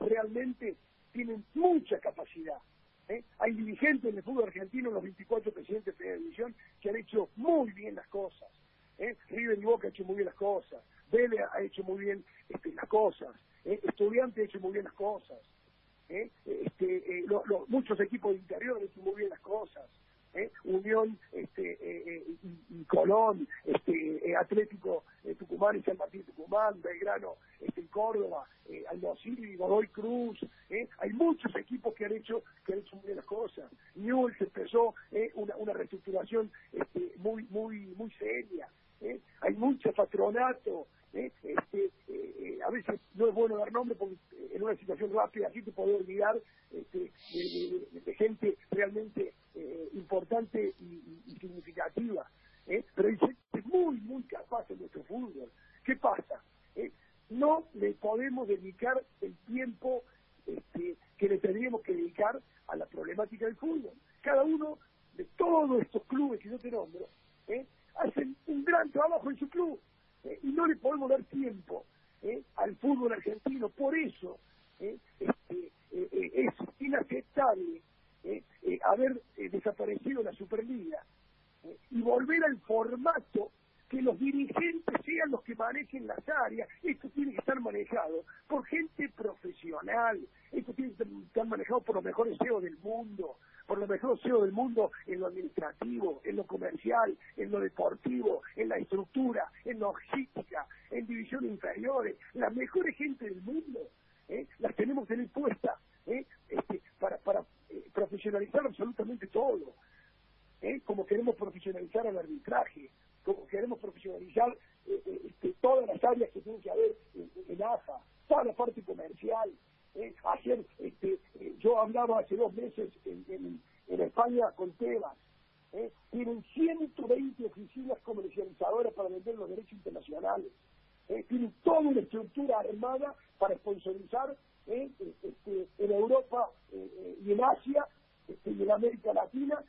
realmente 0.00 0.76
tienen 1.12 1.44
mucha 1.54 1.98
capacidad, 2.00 2.58
¿eh? 3.10 3.24
Hay 3.40 3.52
dirigentes 3.52 4.10
en 4.10 4.16
el 4.16 4.22
fútbol 4.22 4.44
argentino, 4.44 4.90
los 4.90 5.02
24 5.02 5.52
presidentes 5.52 5.98
de 5.98 6.10
la 6.10 6.16
división, 6.16 6.54
que 6.80 6.90
han 6.90 6.96
hecho 6.96 7.28
muy 7.36 7.72
bien 7.72 7.96
las 7.96 8.06
cosas. 8.08 8.48
¿eh? 8.98 9.16
River 9.28 9.58
y 9.58 9.64
Boca 9.64 9.88
han 9.88 9.92
hecho 9.92 10.04
muy 10.04 10.16
bien 10.16 10.26
las 10.26 10.34
cosas. 10.36 10.80
Vélez 11.10 11.40
ha 11.52 11.60
hecho 11.60 11.82
muy 11.82 12.04
bien 12.04 12.24
este, 12.48 12.72
las 12.72 12.86
cosas. 12.86 13.34
¿eh? 13.64 13.80
Estudiantes 13.82 14.42
ha 14.42 14.44
hecho 14.46 14.60
muy 14.60 14.72
bien 14.72 14.84
las 14.84 14.94
cosas. 14.94 15.38
¿eh? 16.08 16.30
Este, 16.46 17.24
muchos 17.68 17.98
equipos 18.00 18.32
de 18.32 18.38
interior 18.38 18.78
han 18.78 18.84
hecho 18.84 19.00
muy 19.00 19.16
bien 19.16 19.30
las 19.30 19.40
cosas. 19.40 19.84
¿Eh? 20.34 20.50
Unión 20.64 21.18
este, 21.32 21.72
eh, 21.72 21.78
eh, 22.06 22.24
y, 22.70 22.84
Colón, 22.84 23.46
este, 23.64 24.36
Atlético 24.36 25.04
Tucumán 25.38 25.76
y 25.76 25.82
San 25.82 25.96
Martín 25.96 26.24
Tucumán, 26.24 26.80
Belgrano 26.82 27.36
este, 27.60 27.86
Córdoba, 27.88 28.46
eh, 28.68 28.84
y 29.24 29.56
Godoy 29.56 29.88
Cruz, 29.88 30.38
hay 30.98 31.12
muchos 31.12 31.54
equipos 31.56 31.94
que 31.94 32.06
han 32.06 32.12
hecho 32.12 32.42
que 32.64 32.72
han 32.72 32.78
hecho 32.80 32.96
muy 32.96 33.06
bien 33.06 33.16
las 33.16 33.26
cosas. 33.26 33.70
Newell's 33.94 34.40
empezó 34.40 34.94
una, 35.34 35.56
una 35.56 35.72
reestructuración 35.72 36.50
este, 36.72 37.12
muy 37.18 37.44
muy 37.50 37.86
muy 37.96 38.10
seria. 38.12 38.68
Hay 39.40 39.54
mucho 39.54 39.92
patronato, 39.92 40.86
este, 41.12 41.54
a 42.64 42.70
veces 42.70 43.00
no 43.14 43.28
es 43.28 43.34
bueno 43.34 43.58
dar 43.58 43.72
nombre 43.72 43.94
porque 43.96 44.16
en 44.52 44.62
una 44.62 44.76
situación 44.76 45.12
rápida 45.12 45.48
así 45.48 45.62
te 45.62 45.72
puede 45.72 45.96
olvidar 45.96 46.40
este, 46.70 47.10
de, 47.32 48.14
gente 48.14 48.56
realmente 48.70 49.34
eh, 49.54 49.88
importante 49.94 50.74
y, 50.80 51.36
significativa. 51.40 52.30
¿eh? 52.66 52.84
Pero 52.94 53.08
hay 53.08 53.16
gente 53.16 53.62
muy, 53.64 53.96
muy 54.00 54.22
capaz 54.24 54.70
en 54.70 54.80
nuestro 54.80 55.02
fútbol. 55.04 55.50
¿Qué 55.84 55.96
pasa? 55.96 56.42
¿Eh? 56.76 56.92
No 57.30 57.64
le 57.74 57.92
podemos 57.92 58.46
dedicar 58.46 59.02
el 59.22 59.34
tiempo 59.46 60.04
este, 60.46 60.96
que 61.16 61.28
le 61.28 61.38
tendríamos 61.38 61.80
que 61.82 61.94
dedicar 61.94 62.40
a 62.68 62.76
la 62.76 62.86
problemática 62.86 63.46
del 63.46 63.56
fútbol. 63.56 63.94
Cada 64.20 64.42
uno 64.42 64.78
de 65.14 65.24
todos 65.36 65.80
estos 65.80 66.04
clubes 66.04 66.40
que 66.40 66.50
yo 66.50 66.58
te 66.58 66.70
nombro 66.70 67.08
hacen 67.96 68.36
un 68.46 68.64
gran 68.64 68.90
trabajo 68.90 69.30
en 69.30 69.38
su 69.38 69.48
club 69.48 69.80
y 70.42 70.48
no 70.48 70.66
le 70.66 70.76
podemos 70.76 71.10
dar 71.10 71.22
tiempo 71.24 71.84
al 72.56 72.76
fútbol 72.76 73.12
argentino. 73.12 73.68
Por 73.70 73.96
eso 73.96 74.38
este, 74.78 75.72
es 75.90 76.54
inaceptable 76.78 77.82
eh, 78.22 78.42
eh, 78.62 78.78
haber 78.84 79.20
eh, 79.36 79.48
desaparecido 79.48 80.22
la 80.22 80.32
Superliga 80.32 80.98
y 81.90 82.00
volver 82.00 82.44
al 82.44 82.58
formato 82.60 83.50
que 83.88 84.00
los 84.00 84.18
dirigentes 84.18 84.94
sean 85.04 85.30
los 85.30 85.42
que 85.42 85.54
manejen 85.54 86.06
las 86.06 86.26
áreas. 86.28 86.68
Esto 86.82 87.08
tiene 87.10 87.32
que 87.32 87.38
estar 87.38 87.58
manejado 87.60 88.24
por 88.46 88.64
gente 88.66 89.08
profesional, 89.10 90.20
esto 90.52 90.72
tiene 90.74 90.92
que 90.92 91.02
estar 91.02 91.46
manejado 91.46 91.80
por 91.80 91.96
los 91.96 92.04
mejores 92.04 92.38
CEOs 92.38 92.62
del 92.62 92.78
mundo, 92.78 93.36
mejores 93.90 94.22
CEOs 94.22 94.42
del 94.42 94.52
mundo 94.52 94.92
en 95.06 95.20
lo 95.20 95.26
administrativo, 95.26 96.20
en 96.24 96.36
lo 96.36 96.46
comercial, 96.46 97.16
en 97.36 97.50
lo 97.50 97.60
deportivo, 97.60 98.42
en 98.56 98.68
la 98.68 98.76
estructura, 98.76 99.50
en 99.64 99.78
logística, 99.78 100.66
en 100.90 101.06
divisiones 101.06 101.50
inferiores. 101.50 102.16
Las 102.34 102.54
mejores 102.54 102.96
gente 102.96 103.26
del 103.26 103.42
mundo 103.42 103.80
las 104.60 104.76
tenemos 104.76 105.08
que 105.08 105.14
tener 105.14 105.28
puestas 105.30 105.76
este, 106.06 106.80
para, 106.98 107.18
para 107.18 107.44
eh, 107.68 107.84
profesionalizar 107.92 108.64
absolutamente 108.64 109.26
todo, 109.26 109.74
¿eh? 110.62 110.80
como 110.84 111.06
queremos 111.06 111.36
profesionalizar 111.36 112.06
el 112.06 112.18
arbitraje, 112.18 112.90
como 113.24 113.46
queremos 113.46 113.78
profesionalizar 113.78 114.56
eh, 114.86 115.20
este, 115.26 115.54
todas 115.60 115.86
las 115.86 116.02
áreas 116.02 116.30
que 116.30 116.40
tienen 116.40 116.60
que 116.60 116.70
haber 116.70 116.96
en, 117.48 117.62
AFA, 117.62 118.00
toda 118.28 118.44
la 118.44 118.52
parte 118.52 118.82
comercial, 118.82 119.50
¿eh? 119.94 120.14
hacer, 120.24 120.64
este, 120.78 121.18
eh, 121.34 121.54
yo 121.58 121.78
hablaba 121.78 122.20
hace 122.20 122.36
dos 122.36 122.52
meses 122.54 122.90
en, 123.04 123.24
en, 123.28 123.62
en 123.90 124.00
España 124.00 124.52
con 124.52 124.70
Tebas, 124.72 125.16
¿eh? 125.72 125.92
tienen 126.10 126.42
120 126.54 127.44
oficinas 127.44 127.98
comercializadoras 128.00 128.92
para 128.94 129.08
vender 129.08 129.34
los 129.34 129.50
derechos 129.50 129.72
internacionales, 129.72 130.46
¿eh? 131.08 131.24
tienen 131.28 131.52
toda 131.64 131.80
una 131.80 132.00
estructura 132.00 132.60
armada 132.60 133.14
para 133.38 133.56
sponsorizar 133.56 134.36
¿eh? 134.68 134.90
este, 135.22 135.68
en 135.78 135.92
Europa 135.92 136.50
eh, 136.72 137.18
y 137.24 137.32
en 137.32 137.42
Asia 137.42 137.86
este, 138.28 138.50
y 138.52 138.62
en 138.62 138.70
América 138.70 139.12
Latina 139.12 139.62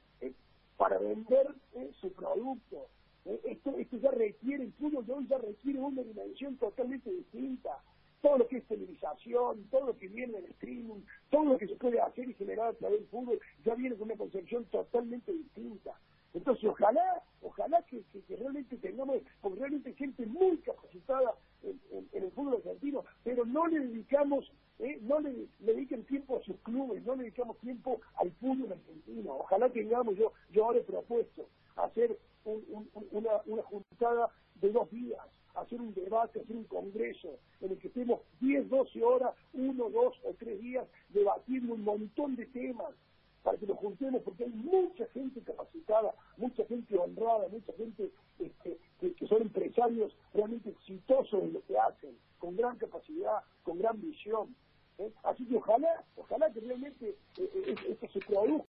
para 0.77 0.97
vender 0.97 1.53
su 1.99 2.12
producto. 2.13 2.88
Esto, 3.23 3.77
esto 3.77 3.97
ya 3.97 4.10
requiere, 4.10 4.63
el 4.63 4.73
fútbol 4.73 5.05
de 5.05 5.13
hoy 5.13 5.27
ya 5.27 5.38
requiere 5.38 5.79
una 5.79 6.01
dimensión 6.01 6.57
totalmente 6.57 7.12
distinta 7.12 7.77
todo 8.21 8.38
lo 8.38 8.47
que 8.47 8.57
es 8.57 8.67
televisación, 8.67 9.63
todo 9.71 9.88
lo 9.88 9.97
que 9.97 10.07
viene 10.07 10.38
en 10.38 10.45
streaming, 10.45 11.01
todo 11.29 11.45
lo 11.45 11.57
que 11.57 11.67
se 11.67 11.75
puede 11.75 11.99
hacer 11.99 12.29
y 12.29 12.34
generar 12.36 12.67
a 12.67 12.73
través 12.73 12.99
del 12.99 13.07
fútbol, 13.10 13.39
ya 13.65 13.75
viene 13.75 13.95
con 13.95 14.07
una 14.10 14.17
concepción 14.17 14.65
totalmente 14.65 15.31
distinta. 15.31 15.97
Entonces, 16.34 16.63
ojalá, 16.63 17.21
ojalá 17.41 17.81
que, 17.84 18.03
realmente 18.29 18.77
tengamos, 18.77 19.17
realmente 19.43 19.93
gente 19.93 20.25
muy 20.27 20.57
capacitada 20.60 21.34
en, 21.63 22.07
el 22.13 22.31
fútbol 22.31 22.55
argentino, 22.55 23.03
pero 23.23 23.45
no 23.45 23.67
le 23.67 23.79
dedicamos, 23.79 24.49
eh, 24.79 24.97
no 25.01 25.19
le, 25.19 25.47
dediquen 25.60 26.03
tiempo 26.05 26.38
a 26.38 26.43
sus 26.43 26.55
clubes, 26.62 27.03
no 27.03 27.15
le 27.15 27.23
dedicamos 27.23 27.57
tiempo 27.57 27.99
al 28.15 28.31
fútbol 28.34 28.71
argentino. 28.71 29.36
Ojalá 29.39 29.69
tengamos, 29.69 30.15
yo, 30.15 30.31
yo 30.51 30.65
ahora 30.65 30.79
he 30.79 30.84
propuesto 30.84 31.47
hacer 31.75 32.17
una, 32.45 33.41
una 33.45 33.63
juntada 33.63 34.29
de 34.62 34.71
dos 34.71 34.89
días, 34.89 35.19
hacer 35.56 35.82
un 35.82 35.94
debate, 35.94 36.42
hacer 36.42 36.56
un 36.56 36.64
congreso 36.66 37.40
en 37.62 37.72
el 37.72 37.78
que 37.78 37.88
estemos 37.88 38.22
10, 38.40 38.70
12 38.70 39.04
horas, 39.04 39.36
uno, 39.54 39.90
dos 39.90 40.16
o 40.24 40.34
tres 40.38 40.60
días 40.62 40.88
debatiendo 41.10 41.74
un 41.74 41.84
montón 41.84 42.36
de 42.36 42.46
temas 42.48 42.94
para 43.44 43.58
que 43.58 43.66
nos 43.66 43.78
juntemos, 43.78 44.22
porque 44.24 44.44
hay 44.44 44.52
mucha 44.52 45.06
gente 45.08 45.42
capacitada, 45.42 46.14
mucha 46.38 46.64
gente 46.66 46.96
honrada, 46.98 47.48
mucha 47.50 47.74
gente 47.74 48.12
este, 48.40 48.78
que, 49.00 49.28
son 49.28 49.42
empresarios 49.42 50.16
realmente 50.34 50.70
exitosos 50.70 51.42
en 51.42 51.54
lo 51.54 51.66
que 51.66 51.78
hacen, 51.78 52.18
con 52.38 52.56
gran 52.56 52.78
capacidad, 52.78 53.40
con 53.64 53.80
gran 53.80 54.00
visión. 54.00 54.56
¿eh? 55.00 55.12
Así 55.24 55.46
que 55.46 55.58
ojalá, 55.58 56.04
ojalá 56.16 56.52
que 56.52 56.60
realmente 56.60 57.16
eh, 57.38 57.50
eh, 57.54 57.76
esto 57.90 58.08
se 58.10 58.20
produzca. 58.20 58.68